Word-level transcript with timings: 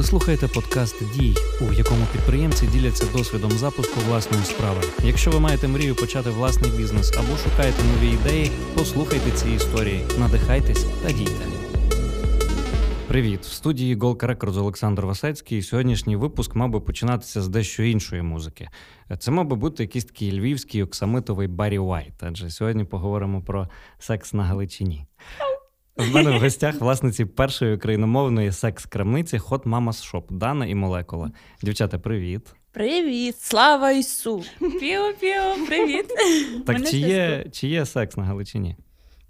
Ви 0.00 0.06
слухаєте 0.06 0.48
подкаст 0.48 1.14
Дій, 1.14 1.34
у 1.60 1.72
якому 1.72 2.06
підприємці 2.12 2.66
діляться 2.66 3.06
досвідом 3.12 3.50
запуску 3.50 4.00
власної 4.00 4.44
справи. 4.44 4.80
Якщо 5.04 5.30
ви 5.30 5.40
маєте 5.40 5.68
мрію 5.68 5.94
почати 5.94 6.30
власний 6.30 6.70
бізнес 6.70 7.12
або 7.18 7.36
шукаєте 7.36 7.82
нові 7.82 8.12
ідеї, 8.12 8.50
послухайте 8.74 9.30
ці 9.30 9.50
історії, 9.50 10.04
надихайтесь 10.18 10.86
та 11.02 11.12
дійте. 11.12 11.44
Привіт! 13.08 13.40
В 13.40 13.52
студії 13.52 13.94
Голка 13.94 14.26
Рекордс 14.26 14.56
Олександр 14.56 15.06
Васецький. 15.06 15.62
Сьогоднішній 15.62 16.16
випуск 16.16 16.54
мав 16.54 16.70
би 16.70 16.80
починатися 16.80 17.42
з 17.42 17.48
дещо 17.48 17.82
іншої 17.82 18.22
музики. 18.22 18.68
Це 19.18 19.30
мав 19.30 19.46
би 19.46 19.56
бути 19.56 19.82
якийсь 19.82 20.04
такий 20.04 20.40
львівський 20.40 20.82
оксамитовий 20.82 21.48
Баррі 21.48 21.78
Уайт, 21.78 22.14
адже 22.20 22.50
сьогодні 22.50 22.84
поговоримо 22.84 23.42
про 23.42 23.68
секс 23.98 24.32
на 24.32 24.44
Галичині. 24.44 25.06
В 26.00 26.14
мене 26.14 26.30
в 26.30 26.40
гостях 26.40 26.80
власниці 26.80 27.24
першої 27.24 27.76
україномовної 27.76 28.52
секс-крамниці 28.52 29.38
Hot 29.38 29.62
Mamas 29.62 30.12
Shop 30.12 30.24
Дана 30.30 30.66
і 30.66 30.74
Молекула. 30.74 31.30
Дівчата, 31.62 31.98
привіт. 31.98 32.54
Привіт, 32.72 33.40
слава 33.40 33.90
Ісу! 33.90 34.44
Піо-піо, 34.60 35.66
привіт. 35.66 36.06
Так 36.66 36.88
чи 36.88 36.96
є, 36.96 37.46
чи 37.52 37.68
є 37.68 37.86
секс 37.86 38.16
на 38.16 38.24
Галичині? 38.24 38.76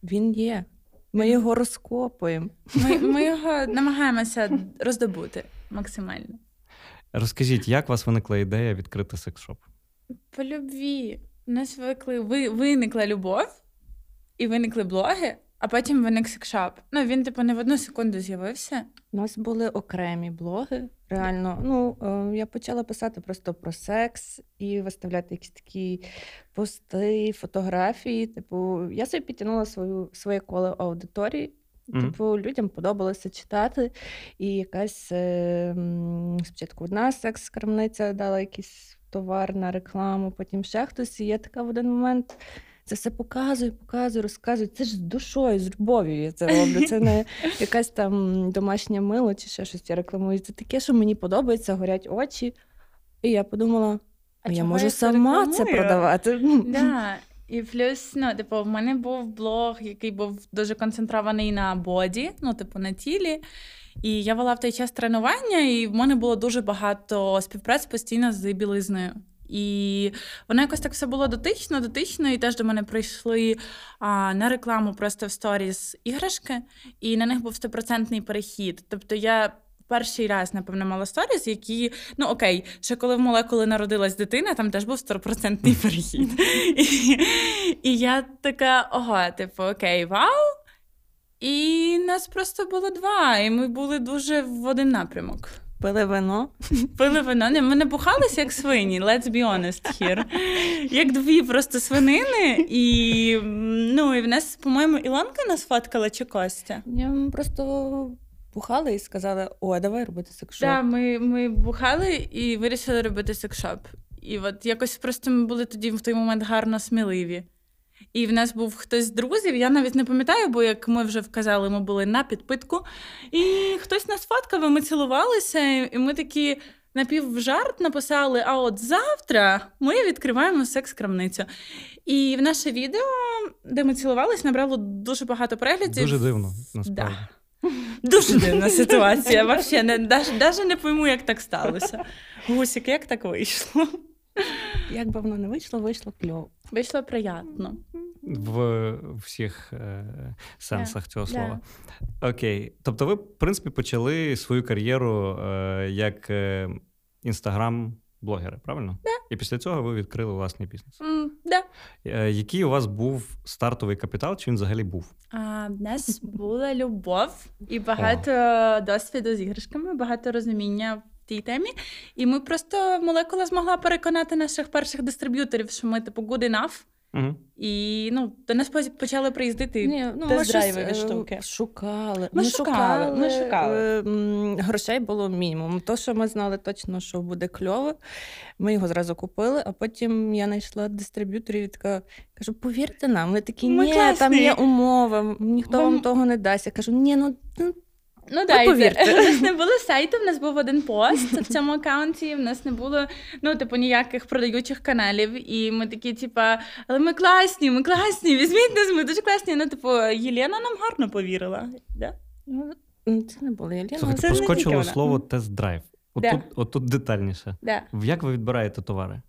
Він 0.03 0.33
є. 0.33 0.65
Ми 1.13 1.29
його 1.31 1.55
розкопуємо. 1.55 2.49
Ми, 2.75 2.99
ми 2.99 3.25
його 3.25 3.67
намагаємося 3.67 4.59
роздобути 4.81 5.45
максимально. 5.71 6.39
Розкажіть, 7.13 7.69
як 7.69 7.89
у 7.89 7.93
вас 7.93 8.07
виникла 8.07 8.39
ідея 8.39 8.75
відкрити 8.75 9.17
секс-шоп? 9.17 9.57
По 10.31 10.45
любві. 10.45 11.21
У 11.47 11.53
нас 11.53 11.79
виникли, 11.79 12.21
ви, 12.21 12.49
виникла 12.49 13.07
любов, 13.07 13.47
і 14.39 14.47
виникли 14.47 14.85
блоги, 14.85 15.37
а 15.61 15.69
потім 15.69 16.05
виник 16.05 16.29
секшап. 16.29 16.81
Ну, 16.93 17.05
він, 17.05 17.23
типу, 17.23 17.43
не 17.43 17.55
в 17.55 17.59
одну 17.59 17.79
секунду 17.79 18.21
з'явився. 18.21 18.85
У 19.13 19.17
нас 19.17 19.39
були 19.39 19.69
окремі 19.69 20.31
блоги. 20.31 20.89
Реально, 21.09 21.61
ну 21.65 21.97
е, 22.03 22.37
я 22.37 22.47
почала 22.47 22.85
писати 22.85 23.21
просто 23.21 23.55
про 23.55 23.73
секс 23.73 24.41
і 24.59 24.81
виставляти 24.81 25.29
якісь 25.31 25.51
такі 25.51 26.05
пости, 26.55 27.33
фотографії. 27.33 28.27
Типу, 28.27 28.89
я 28.91 29.07
собі 29.07 29.25
підтягнула 29.25 29.65
свою 29.65 30.11
своє 30.13 30.41
коло 30.41 30.77
аудиторії. 30.79 31.55
Мгм. 31.89 32.11
Типу, 32.11 32.39
людям 32.39 32.69
подобалося 32.69 33.31
читати, 33.31 33.91
і 34.39 34.57
якась 34.57 35.13
е, 35.13 35.75
спочатку 36.45 36.85
одна 36.85 37.13
секс-крамниця 37.13 38.13
дала 38.13 38.41
якийсь 38.41 38.99
товар 39.11 39.57
на 39.57 39.73
рекламу, 39.73 40.31
потім 40.31 40.65
ще 40.65 40.87
хтось. 40.87 41.21
І 41.21 41.27
я 41.27 41.39
така 41.39 41.63
в 41.63 41.69
один 41.69 41.91
момент 41.91 42.37
це 42.91 42.95
все 42.97 43.11
показую, 43.11 43.73
показую, 43.73 44.23
розказую. 44.23 44.69
Це 44.69 44.85
ж 44.85 44.91
з 44.91 44.99
душою, 44.99 45.59
з 45.59 45.71
любов'ю 45.71 46.23
я 46.23 46.33
це 46.33 46.47
роблю. 46.47 46.87
Це 46.87 47.01
не 47.01 47.25
якась 47.61 47.89
там 47.89 48.51
домашня 48.51 49.01
мило 49.01 49.35
чи 49.35 49.49
ще 49.49 49.65
щось 49.65 49.91
я 49.91 49.97
рекламую. 49.97 50.39
Це 50.39 50.53
таке, 50.53 50.81
що 50.81 50.95
мені 50.95 51.15
подобається, 51.15 51.75
горять 51.75 52.09
очі. 52.11 52.55
І 53.23 53.31
я 53.31 53.45
подумала, 53.45 53.99
а 54.43 54.53
я 54.53 54.65
можу 54.65 54.85
я 54.85 54.91
сама 54.91 55.47
це 55.47 55.65
рекламую? 55.65 55.77
продавати. 55.77 56.41
Да. 56.67 57.17
І 57.49 57.63
плюс, 57.63 58.13
ну, 58.17 58.35
типу, 58.35 58.63
в 58.63 58.67
мене 58.67 58.95
був 58.95 59.27
блог, 59.27 59.79
який 59.81 60.11
був 60.11 60.39
дуже 60.53 60.75
концентрований 60.75 61.53
на 61.53 61.75
боді, 61.75 62.31
ну, 62.43 62.55
типу, 62.55 62.79
на 62.79 62.93
тілі. 62.93 63.43
І 64.03 64.23
я 64.23 64.35
вела 64.35 64.55
в 64.55 64.61
той 64.61 64.73
час 64.73 64.91
тренування, 64.91 65.59
і 65.59 65.87
в 65.87 65.95
мене 65.95 66.15
було 66.15 66.37
дуже 66.37 66.61
багато 66.61 67.41
співпраць 67.41 67.87
постійно 67.87 68.33
з 68.33 68.53
білизною. 68.53 69.11
І 69.51 70.13
воно 70.49 70.63
якось 70.63 70.81
так 70.81 70.93
все 70.93 71.07
було 71.07 71.27
дотично, 71.27 71.81
дотично, 71.81 72.29
і 72.29 72.39
теж 72.39 72.57
до 72.57 72.65
мене 72.65 72.83
прийшли 72.83 73.57
а, 73.99 74.35
на 74.35 74.49
рекламу 74.49 74.95
просто 74.95 75.27
в 75.27 75.31
сторіс 75.31 75.97
іграшки, 76.05 76.63
і 77.01 77.17
на 77.17 77.27
них 77.27 77.43
був 77.43 77.55
стопроцентний 77.55 78.21
перехід. 78.21 78.85
Тобто 78.89 79.15
я. 79.15 79.53
Перший 79.89 80.27
раз, 80.27 80.55
напевно, 80.55 80.85
мала 80.85 81.07
сторіс, 81.07 81.47
які, 81.47 81.93
ну 82.17 82.27
окей, 82.27 82.65
ще 82.81 82.97
коли 82.97 83.17
в 83.17 83.21
молекули 83.21 83.67
народилась 83.67 84.17
дитина, 84.17 84.55
там 84.55 84.71
теж 84.71 84.85
був 84.85 84.99
стопроцентний 84.99 85.75
перехід. 85.83 86.41
І, 86.77 87.19
і 87.83 87.99
я 87.99 88.23
така, 88.41 88.89
ого, 88.93 89.19
типу, 89.37 89.63
окей, 89.63 90.05
вау. 90.05 90.61
І 91.41 91.99
нас 91.99 92.29
просто 92.29 92.65
було 92.65 92.91
два, 92.91 93.39
і 93.39 93.51
ми 93.51 93.69
були 93.69 93.99
дуже 93.99 94.43
в 94.43 94.67
один 94.67 94.89
напрямок. 94.89 95.49
Пили 95.81 96.05
вино. 96.05 96.49
Пили 96.99 97.21
вино. 97.21 97.51
Не, 97.51 97.63
ми 97.63 97.75
не 97.75 97.85
бухалися 97.85 98.41
як 98.41 98.53
свині, 98.53 99.01
let's 99.01 99.29
be 99.31 99.45
honest 99.45 100.01
here. 100.03 100.25
Як 100.91 101.13
дві 101.13 101.43
просто 101.43 101.81
свинини, 101.81 102.67
і 102.69 103.39
ну, 103.95 104.15
і 104.15 104.23
в 104.23 104.29
нас, 104.29 104.57
по-моєму, 104.63 104.99
Ілонка 104.99 105.45
нас 105.49 105.67
фоткала 105.67 106.11
чи 106.11 106.25
Костя. 106.25 106.83
Я 106.87 107.07
м, 107.07 107.31
просто 107.31 108.11
бухали 108.55 108.95
і 108.95 108.99
сказали: 108.99 109.49
о, 109.61 109.81
давай 109.81 110.05
робити 110.05 110.33
секшоп. 110.33 110.61
Так, 110.61 110.85
ми, 110.85 111.19
ми 111.19 111.49
бухали 111.49 112.29
і 112.31 112.57
вирішили 112.57 113.03
робити 113.03 113.35
секшоп. 113.35 113.87
І 114.23 114.39
от 114.39 114.67
якось 114.67 114.97
просто 114.97 115.31
ми 115.31 115.47
були 115.47 115.65
тоді 115.65 115.91
в 115.91 116.01
той 116.01 116.15
момент 116.15 116.43
гарно 116.43 116.79
сміливі. 116.79 117.43
І 118.13 118.27
в 118.27 118.33
нас 118.33 118.55
був 118.55 118.77
хтось 118.77 119.05
з 119.05 119.11
друзів, 119.11 119.57
я 119.57 119.71
навіть 119.71 119.95
не 119.95 120.05
пам'ятаю, 120.05 120.49
бо 120.49 120.63
як 120.63 120.89
ми 120.89 121.05
вже 121.05 121.21
вказали, 121.21 121.71
ми 121.71 121.81
були 121.81 122.07
на 122.07 122.25
підпитку. 122.25 122.81
І 123.33 123.43
хтось 123.81 124.09
нас 124.09 124.27
фоткав, 124.27 124.65
і 124.65 124.69
ми 124.69 124.81
цілувалися, 124.81 125.59
і 125.85 125.99
ми 125.99 126.15
такі 126.15 126.57
напівжарт 126.95 127.81
написали: 127.81 128.43
а 128.47 128.59
от 128.59 128.79
завтра 128.79 129.67
ми 129.81 130.05
відкриваємо 130.05 130.65
секс-крамницю. 130.65 131.45
І 132.07 132.37
в 132.39 132.43
наше 132.43 132.71
відео, 132.71 133.01
де 133.65 133.85
ми 133.85 133.95
цілувались, 133.95 134.45
набрало 134.45 134.77
дуже 134.77 135.25
багато 135.25 135.57
переглядів. 135.57 136.03
Дуже 136.03 136.19
дивно, 136.19 136.53
насправді. 136.75 137.15
Да. 137.17 137.29
Дуже 138.03 138.39
дивна 138.39 138.71
ситуація. 138.71 139.99
Даже, 139.99 140.33
даже 140.39 140.65
не 140.65 140.77
пойму, 140.77 141.07
як 141.07 141.23
так 141.23 141.41
сталося. 141.41 142.05
Гусік, 142.49 142.89
як 142.89 143.07
так 143.07 143.25
вийшло? 143.25 143.87
Як 144.91 145.09
би 145.09 145.21
воно 145.21 145.37
не 145.39 145.49
вийшло, 145.49 145.79
вийшло 145.81 146.13
кльово. 146.21 146.51
Вийшло 146.73 147.03
приємно. 147.03 147.77
В 148.23 148.93
всіх 149.17 149.73
е, 149.73 150.35
сенсах 150.59 151.09
цього 151.09 151.27
Да. 151.27 151.33
слова. 151.33 151.61
Окей. 152.23 152.73
Тобто, 152.83 153.07
ви, 153.07 153.15
в 153.15 153.39
принципі, 153.39 153.71
почали 153.71 154.37
свою 154.37 154.63
кар'єру 154.67 155.39
е, 155.41 155.89
як 155.91 156.31
інстаграм-блогери, 157.23 158.59
правильно? 158.65 158.99
Да. 159.05 159.11
І 159.31 159.37
після 159.37 159.59
цього 159.59 159.83
ви 159.83 159.95
відкрили 159.95 160.33
власний 160.33 160.69
бізнес. 160.69 160.99
Да. 161.45 161.63
Е, 162.05 162.31
який 162.31 162.65
у 162.65 162.71
вас 162.71 162.87
був 162.87 163.37
стартовий 163.45 163.97
капітал, 163.97 164.37
чи 164.37 164.51
він 164.51 164.55
взагалі 164.57 164.85
був? 164.85 165.13
А, 165.31 165.69
в 165.71 165.81
нас 165.83 166.21
була 166.23 166.75
любов 166.75 167.47
і 167.69 167.79
багато 167.79 168.31
досвіду 168.87 169.35
з 169.37 169.41
іграшками, 169.41 169.95
багато 169.95 170.33
розуміння 170.33 170.95
в 170.95 171.10
тій 171.31 171.41
темі. 171.41 171.71
І 172.17 172.27
ми 172.27 172.41
просто 172.41 173.01
молекула 173.03 173.47
змогла 173.47 173.77
переконати 173.77 174.37
наших 174.37 174.69
перших 174.69 175.03
дистриб'юторів, 175.03 175.71
що 175.71 175.87
ми 175.87 176.01
типу 176.01 176.23
good 176.23 176.51
enough. 176.51 176.85
Угу. 177.15 177.35
І 177.57 178.09
ну, 178.13 178.33
до 178.49 178.55
нас 178.55 178.71
почали 178.99 179.31
приїздити 179.31 179.87
Ні, 179.87 180.07
ну, 180.17 180.27
ми 180.27 180.45
щось, 180.45 180.77
е, 180.77 180.95
штуки. 180.95 181.39
Шукали. 181.43 182.29
Ми 182.33 182.45
шукали, 182.45 183.17
ми 183.17 183.31
шукали. 183.31 183.77
е, 183.77 184.03
Грошей 184.63 185.01
було 185.01 185.29
мінімум. 185.29 185.81
То, 185.81 185.97
що 185.97 186.15
ми 186.15 186.29
знали 186.29 186.59
точно, 186.59 187.01
що 187.01 187.21
буде 187.21 187.49
кльово, 187.49 187.95
ми 188.59 188.73
його 188.73 188.89
зразу 188.89 189.15
купили, 189.15 189.63
а 189.67 189.73
потім 189.73 190.35
я 190.35 190.47
знайшла 190.47 190.89
дистриб'юторів 190.89 191.63
і 191.63 191.69
така 191.69 192.03
кажу, 192.35 192.55
повірте 192.55 193.09
нам, 193.09 193.29
вони 193.29 193.41
такі, 193.41 193.69
Ми 193.71 193.85
ні, 193.85 193.95
там 194.19 194.35
є 194.35 194.53
умови, 194.53 195.37
ніхто 195.41 195.79
Вам- 195.79 195.93
вам 195.93 196.01
того 196.01 196.27
не 196.27 196.37
дасть. 196.37 196.67
Я 196.67 196.73
кажу, 196.73 196.93
ні, 196.93 197.17
ну, 197.17 197.37
ну 198.31 198.41
Ну 198.41 198.47
дайте. 198.47 198.71
повірте. 198.73 199.05
У 199.15 199.17
нас 199.17 199.41
не 199.41 199.53
було 199.53 199.71
сайту, 199.87 200.17
в 200.23 200.25
нас 200.27 200.39
був 200.39 200.57
один 200.57 200.83
пост 200.83 201.33
в 201.33 201.53
цьому 201.53 201.73
аккаунті. 201.73 202.35
В 202.35 202.41
нас 202.41 202.65
не 202.65 202.73
було 202.73 203.07
ну, 203.43 203.55
типу, 203.55 203.77
ніяких 203.77 204.27
продаючих 204.27 204.79
каналів. 204.81 205.51
І 205.53 205.71
ми 205.71 205.87
такі, 205.87 206.13
типа, 206.13 206.61
але 206.87 206.99
ми 206.99 207.13
класні, 207.15 207.71
ми 207.71 207.83
класні, 207.83 208.37
візьміть 208.37 208.75
нас, 208.77 208.93
ми 208.97 209.05
дуже 209.05 209.23
класні. 209.23 209.57
Ну, 209.57 209.67
типу, 209.69 209.89
Єлена 210.03 210.61
нам 210.61 210.73
гарно 210.81 211.11
повірила. 211.11 211.69
Да? 211.97 212.15
ну, 213.07 213.23
це 213.23 213.37
не 213.41 213.51
було 213.51 213.73
Єліна. 213.73 213.99
Слухайте, 213.99 214.21
це 214.23 214.29
проскочило 214.29 214.75
вона. 214.77 214.85
слово 214.93 215.19
тест-драйв. 215.19 215.81
Отут, 216.15 216.31
Да. 216.31 216.43
отут 216.57 216.85
детальніше. 216.85 217.57
Да. 217.63 217.83
Як 218.03 218.23
ви 218.23 218.33
відбираєте 218.33 218.83
товари? 218.83 219.23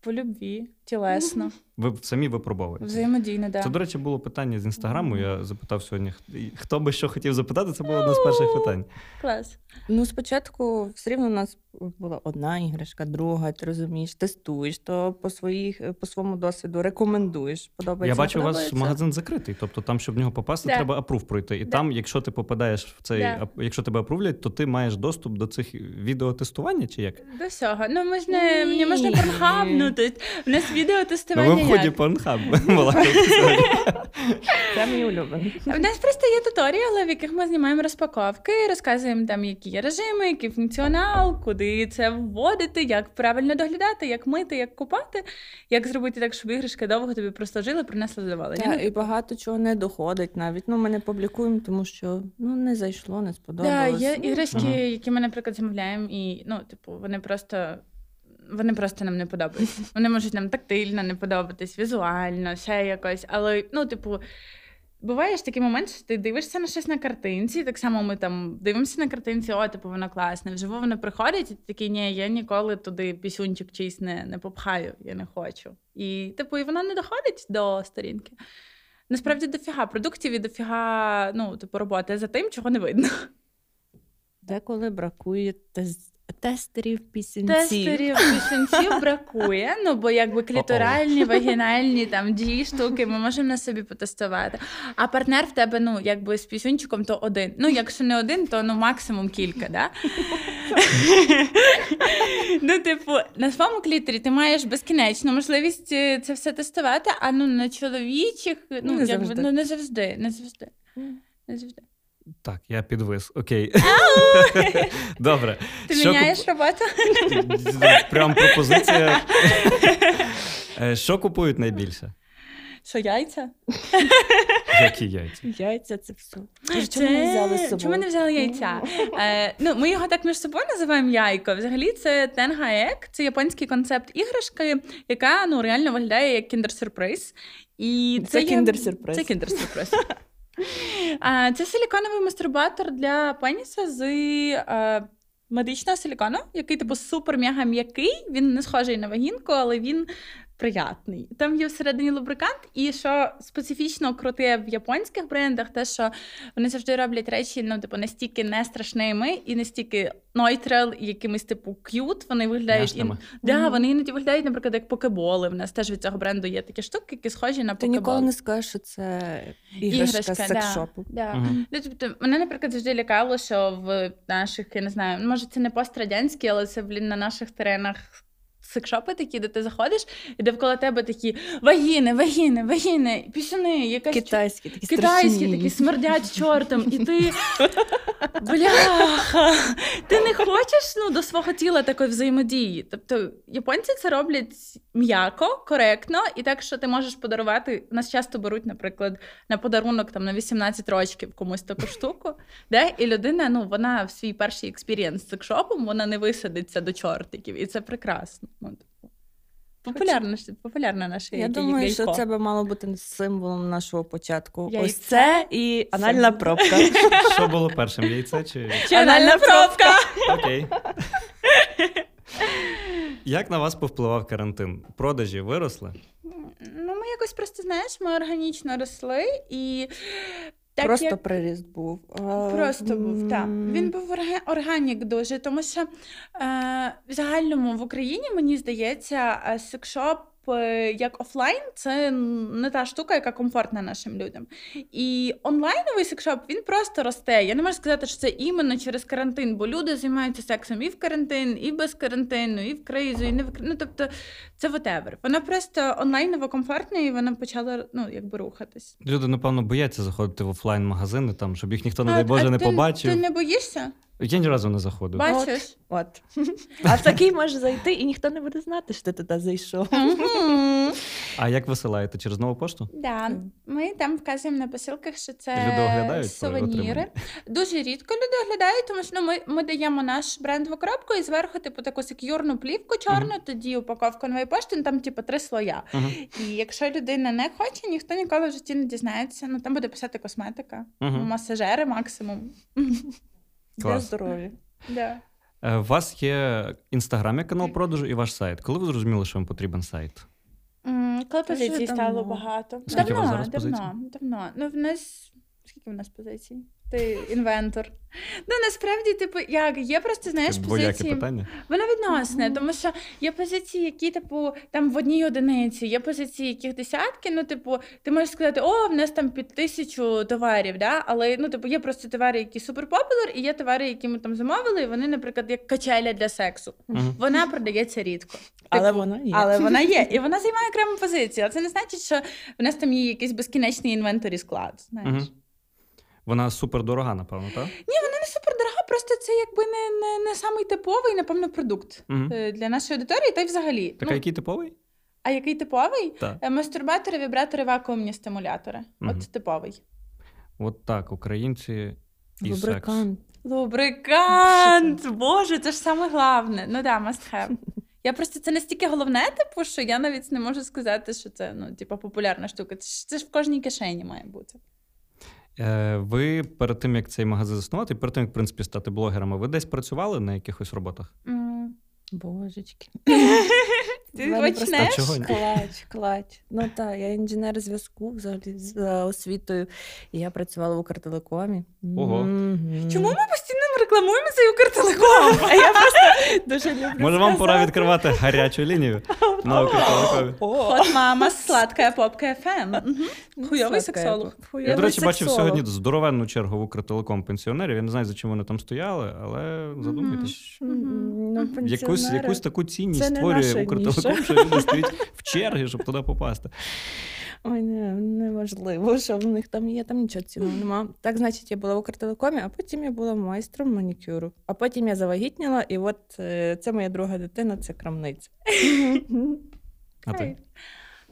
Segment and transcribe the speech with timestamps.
[0.00, 2.84] По любві, тілесно, Ви самі випробовуєте?
[2.84, 3.62] взаємодійно, да.
[3.62, 5.16] Це, до речі, було питання з інстаграму.
[5.16, 6.12] Я запитав сьогодні,
[6.56, 8.84] хто би що хотів запитати, це було одне з перших питань.
[9.20, 9.58] Клас.
[9.88, 11.58] Ну, спочатку все рівно у нас
[11.98, 17.70] була одна іграшка, друга, ти розумієш, тестуєш, то по своїх, по своєму досвіду рекомендуєш.
[17.76, 18.22] Подобається.
[18.22, 19.56] Я бачу, у вас магазин закритий.
[19.60, 20.76] Тобто, там, щоб в нього попасти, Да.
[20.76, 21.58] треба апрув пройти.
[21.58, 21.70] І Да.
[21.70, 23.38] там, якщо ти попадаєш в цей, Да.
[23.42, 27.14] ап- якщо тебе апрувлять, то ти маєш доступ до цих відеотестування, чи як?
[27.38, 27.84] До всього.
[27.90, 30.12] Ну, ми ж не, можна порнхабнути.
[30.46, 31.04] У нас відео
[31.66, 32.92] Тестування Порнхаб була.
[34.74, 35.60] Це мій улюблений.
[35.66, 40.26] У нас просто є туторіали, в яких ми знімаємо розпаковки, розказуємо там, які є режими,
[40.28, 45.24] який функціонал, куди це вводити, як правильно доглядати, як мити, як купати,
[45.70, 48.74] як зробити так, щоб іграшки довго тобі прослужили, принесли задоволення.
[48.74, 50.64] І багато чого не доходить навіть.
[50.66, 54.00] Ну, ми не публікуємо, тому що ну, не зайшло, не Да, сподобалось.
[54.02, 54.74] є Ну, іграшки, Ага.
[54.76, 57.74] які ми, наприклад, замовляємо, і ну, типу, вони просто.
[58.50, 59.82] Вони просто нам не подобаються.
[59.94, 63.24] Вони можуть нам тактильно не подобатись, візуально, ще якось.
[63.28, 64.20] Але, ну, типу,
[65.00, 68.58] буває ж такий момент, що ти дивишся на щось на картинці, так само ми там
[68.60, 70.54] дивимося на картинці, о, типу, воно класне.
[70.54, 74.94] Вживу воно приходить, і ти такий, ні, я ніколи туди пісюнчик чийсь не, не попхаю,
[75.00, 75.76] я не хочу.
[75.94, 78.32] І, типу, і воно не доходить до сторінки.
[79.08, 83.08] Насправді дофіга продуктів і дофіга, ну, типу, роботи за тим, чого не видно.
[84.42, 85.54] Деколи бракує
[86.32, 87.56] тестерів пісенців.
[87.56, 93.82] Тестерів пісенців бракує, ну бо якби кліторальні, вагінальні там дві штуки, ми можемо на собі
[93.82, 94.58] потестувати.
[94.96, 97.54] А партнер в тебе, ну, якби з пісюнчиком, то один.
[97.58, 99.90] Ну, якщо не один, то ну максимум кілька, да?
[102.62, 107.46] ну, типу, на своєму клітері ти маєш безкінечну можливість е, це все тестувати, а ну
[107.46, 109.42] на чоловічих, ну, Не завжди.
[109.42, 110.66] ну не завжди, не завжди.
[112.26, 112.32] Не.
[112.42, 113.32] Так, я підвис.
[113.34, 113.72] Окей.
[115.18, 115.58] Добре.
[115.88, 116.84] Ти Що міняєш куп- роботу?
[118.10, 119.20] Прям пропозиція.
[120.82, 122.12] Е, Що купують найбільше?
[122.84, 123.50] Що яйця?
[124.82, 125.42] Які яйця?
[125.64, 126.36] Яйця це все.
[126.68, 127.80] Боже, Чому ми взяли з собою?
[127.80, 128.82] Чому не взяли яйця?
[129.20, 131.54] Е, ну, ми його так між собою називаємо яйко.
[131.54, 134.76] Взагалі, це Тенгаек, це японський концепт іграшки,
[135.08, 137.34] яка ну, реально виглядає як кіндер-сюрприз.
[137.78, 139.14] І Це є- кіндер-сюрприз.
[139.14, 139.90] Це кіндер-сюрприз.
[141.54, 144.02] Це силіконовий мастурбатор для пеніса з
[144.52, 145.08] е,
[145.50, 148.26] медичного силікону, який типу супер-мега м'який.
[148.30, 150.06] Він не схожий на вагінку, але він
[150.56, 151.28] приятний.
[151.38, 156.10] Там є всередині лубрикант, і що специфічно круте в японських брендах, те, що
[156.56, 161.74] вони завжди роблять речі, ну, типу, настільки не страшними і настільки нойтрал, і якимись типу
[161.74, 162.28] к'ют.
[162.30, 163.08] Вони виглядають ін...
[163.08, 163.18] Няшними.
[163.42, 165.48] да, вони іноді виглядають, наприклад, як покеболи.
[165.48, 168.32] В нас теж від цього бренду є такі штуки, які схожі на Ти ніколи не
[168.32, 169.20] скажеш, що це
[169.80, 171.04] іграшка, з да, секшопу.
[171.08, 171.34] Да.
[171.34, 171.66] Мгм.
[171.72, 175.70] Ну, тобто, мене, наприклад, завжди лякало, що в наших, я не знаю, може, це не
[175.70, 178.25] пострадянські, але це, блін, на наших теренах.
[178.66, 180.06] Секшопи такі, де ти заходиш,
[180.38, 186.38] і де вколо тебе такі вагіни, вагіни, вагіни, пісюни, якась Китайські, такі китайські такі смердять
[186.38, 187.20] чортом, і ти
[188.42, 189.54] бляха,
[190.08, 192.82] ти не хочеш ну, до свого тіла такої взаємодії.
[192.82, 194.54] Тобто японці це роблять
[194.94, 197.84] м'яко, коректно, і так, що ти можеш подарувати.
[197.90, 199.18] Нас часто беруть, наприклад,
[199.48, 202.32] на подарунок там на 18 років комусь таку штуку,
[202.70, 206.92] де і людина, ну вона в свій перший experience з секшопом, вона не висадиться до
[206.92, 208.48] чортиків, і це прекрасно.
[208.60, 209.10] Ну, типу,
[209.82, 214.68] Популярна, популярна наша Я думаю, що це би мало бути символом нашого початку.
[214.72, 214.86] Яйце.
[214.86, 216.76] Ось це і анальна Це- пробка.
[217.34, 218.04] Що було першим?
[218.04, 218.72] Яйце чи.
[218.88, 219.94] Чи анальна пробка?
[220.34, 220.66] Окей.
[223.24, 224.84] Як на вас повпливав карантин?
[224.96, 225.92] Продажі виросли?
[226.76, 229.88] Ну, ми якось просто, знаєш, ми органічно росли і.
[230.76, 231.22] Так, Просто як...
[231.22, 232.00] приріст був.
[232.52, 233.46] Просто був, так.
[233.46, 234.14] Він був
[234.46, 235.86] organic дуже, тому що е,
[237.08, 240.18] в загальному в Україні, мені здається, е, секшоп
[240.98, 244.46] як офлайн це не та штука, яка комфортна нашим людям.
[244.92, 247.44] І онлайновий секшоп він просто росте.
[247.44, 250.98] Я не можу сказати, що це іменно через карантин, бо люди займаються сексом і в
[250.98, 254.08] карантин, і без карантину, і в кризу, і не в Ну, тобто
[254.56, 255.12] це whatever.
[255.22, 258.96] Воно просто онлайново комфортне, і воно почало ну, якби рухатись.
[259.06, 262.58] Люди, напевно, бояться заходити в офлайн-магазини, там, щоб їх ніхто, не дай Боже, а не
[262.58, 263.10] ти, побачив.
[263.10, 263.92] Ти не боїшся?
[264.20, 265.18] Я ні разу не заходив.
[265.18, 265.76] Бачиш?
[265.88, 266.22] От.
[266.84, 269.88] А в такий може зайти, і ніхто не буде знати, що ти туди зайшов.
[271.38, 272.18] А як висилаєте?
[272.18, 272.88] Через нову пошту?
[272.94, 273.30] Да,
[273.66, 275.54] ми там вказуємо на посилках, що це
[276.24, 277.06] сувеніри.
[277.46, 281.22] Дуже рідко люди оглядають, тому що ну, ми, ми даємо наш бренд в коробку і
[281.22, 285.82] зверху, типу, таку секюрну плівку чорну, тоді упаковка нової пошти, ну, там, типу, три слоя.
[286.40, 289.46] І якщо людина не хоче, ніхто ніколи в житті не дізнається.
[289.48, 292.52] Ну там буде писати косметика, масажери максимум.
[293.76, 294.50] Для здоров'я.
[294.88, 295.16] Да.
[295.62, 298.60] Е, У вас є інстаграм як канал продажу і ваш сайт.
[298.60, 300.26] Коли ви зрозуміли, що вам потрібен сайт?
[300.86, 302.82] М, Коли позицій стало багато.
[302.86, 304.10] Скільки у вас давно, зараз давно, позицій?
[304.18, 304.48] давно.
[304.56, 305.32] Ну, в нас
[305.64, 306.56] скільки в нас позицій?
[306.90, 307.86] Ти інвентор.
[308.48, 311.14] Ну насправді, типу, як є просто знаєш позиції.
[311.14, 311.46] питання.
[311.68, 316.74] Воно відносне, тому що є позиції, які, типу, там в одній одиниці, є позиції, яких
[316.74, 317.30] десятки.
[317.30, 321.02] Ну, типу, ти можеш сказати, о, в нас там під тисячу товарів, да?
[321.06, 324.82] але ну, типу, є просто товари, які суперпопуляр, і є товари, які ми там замовили,
[324.82, 326.74] і вони, наприклад, як качеля для сексу.
[326.88, 327.14] Мгм.
[327.18, 328.38] Вона продається рідко.
[328.70, 329.32] Але Типу, вона є.
[329.34, 331.44] Але вона є, і вона займає окрему позицію.
[331.44, 332.20] Але це не значить, що
[332.58, 334.74] в нас там є якийсь безкінечний інвенторі склад.
[334.90, 335.10] Знаєш.
[335.10, 335.28] Мгм.
[336.26, 337.64] Вона супер дорога, напевно, так?
[337.66, 342.28] Ні, вона не супердорога, просто це якби не, не, не самий типовий, напевно, продукт Угу.
[342.28, 343.88] для нашої аудиторії, та й взагалі.
[343.90, 344.72] Так, а Ну, який типовий?
[345.22, 346.10] а який типовий?
[346.10, 346.36] Так.
[346.42, 348.80] Е, Мастурбатори, вібратори, вакуумні стимулятори.
[349.00, 349.16] Мгм.
[349.18, 349.82] От типовий.
[350.58, 351.72] От так, українці
[352.42, 352.62] і секс.
[352.64, 353.20] Лубрикант.
[353.44, 355.06] Лубрикант!
[355.08, 356.66] Боже, це ж саме головне.
[356.68, 357.56] Ну да, must have.
[358.04, 361.74] Я просто це настільки головне, типу, що я навіть не можу сказати, що це ну,
[361.74, 362.76] типу, популярна штука.
[362.76, 364.58] Це ж, це ж в кожній кишені має бути.
[365.58, 369.36] Е, ви перед тим, як цей магазин заснувати, перед тим, як в принципі стати блогерами,
[369.36, 371.14] ви десь працювали на якихось роботах?
[371.26, 371.66] Mm,
[372.12, 372.88] Божечки.
[374.16, 374.30] Ти?
[375.26, 376.40] Клач, клач.
[376.50, 379.66] Ну так, я інженер зв'язку взагалі з освітою.
[380.12, 381.64] І я працювала в Укртелекомі.
[381.96, 382.18] Ого.
[382.92, 385.48] Чому ми постійно рекламуємо цей Укртелеком?
[385.50, 385.98] А я просто
[386.46, 386.90] дуже люблю.
[386.98, 389.02] Може, вам пора відкривати гарячу лінію
[389.44, 390.32] на Укртелекомі?
[390.40, 392.76] От мама, сладкая попка ФМ.
[393.36, 394.32] ну, Хуйовий сексолог.
[394.54, 394.76] я.
[394.76, 397.76] До речі, бачив сьогодні здоровенну чергу в Укртелеком пенсіонерів.
[397.76, 400.58] Я не знаю, за чим вони там стояли, але задумайтесь.
[400.60, 406.50] Ну, Якусь, якусь таку цінність створює Укртелеком, що люди стоять в черги, щоб туди попасти.
[407.44, 410.88] Ой, не, неважливо, що в них там є, там нічого цінного нема.
[411.00, 414.32] Так, значить, я була в Укртелекомі, а потім я була майстром манікюру.
[414.46, 418.30] А потім я завагітніла, і от е, це моя друга дитина, це крамниця.
[420.06, 420.36] А ти?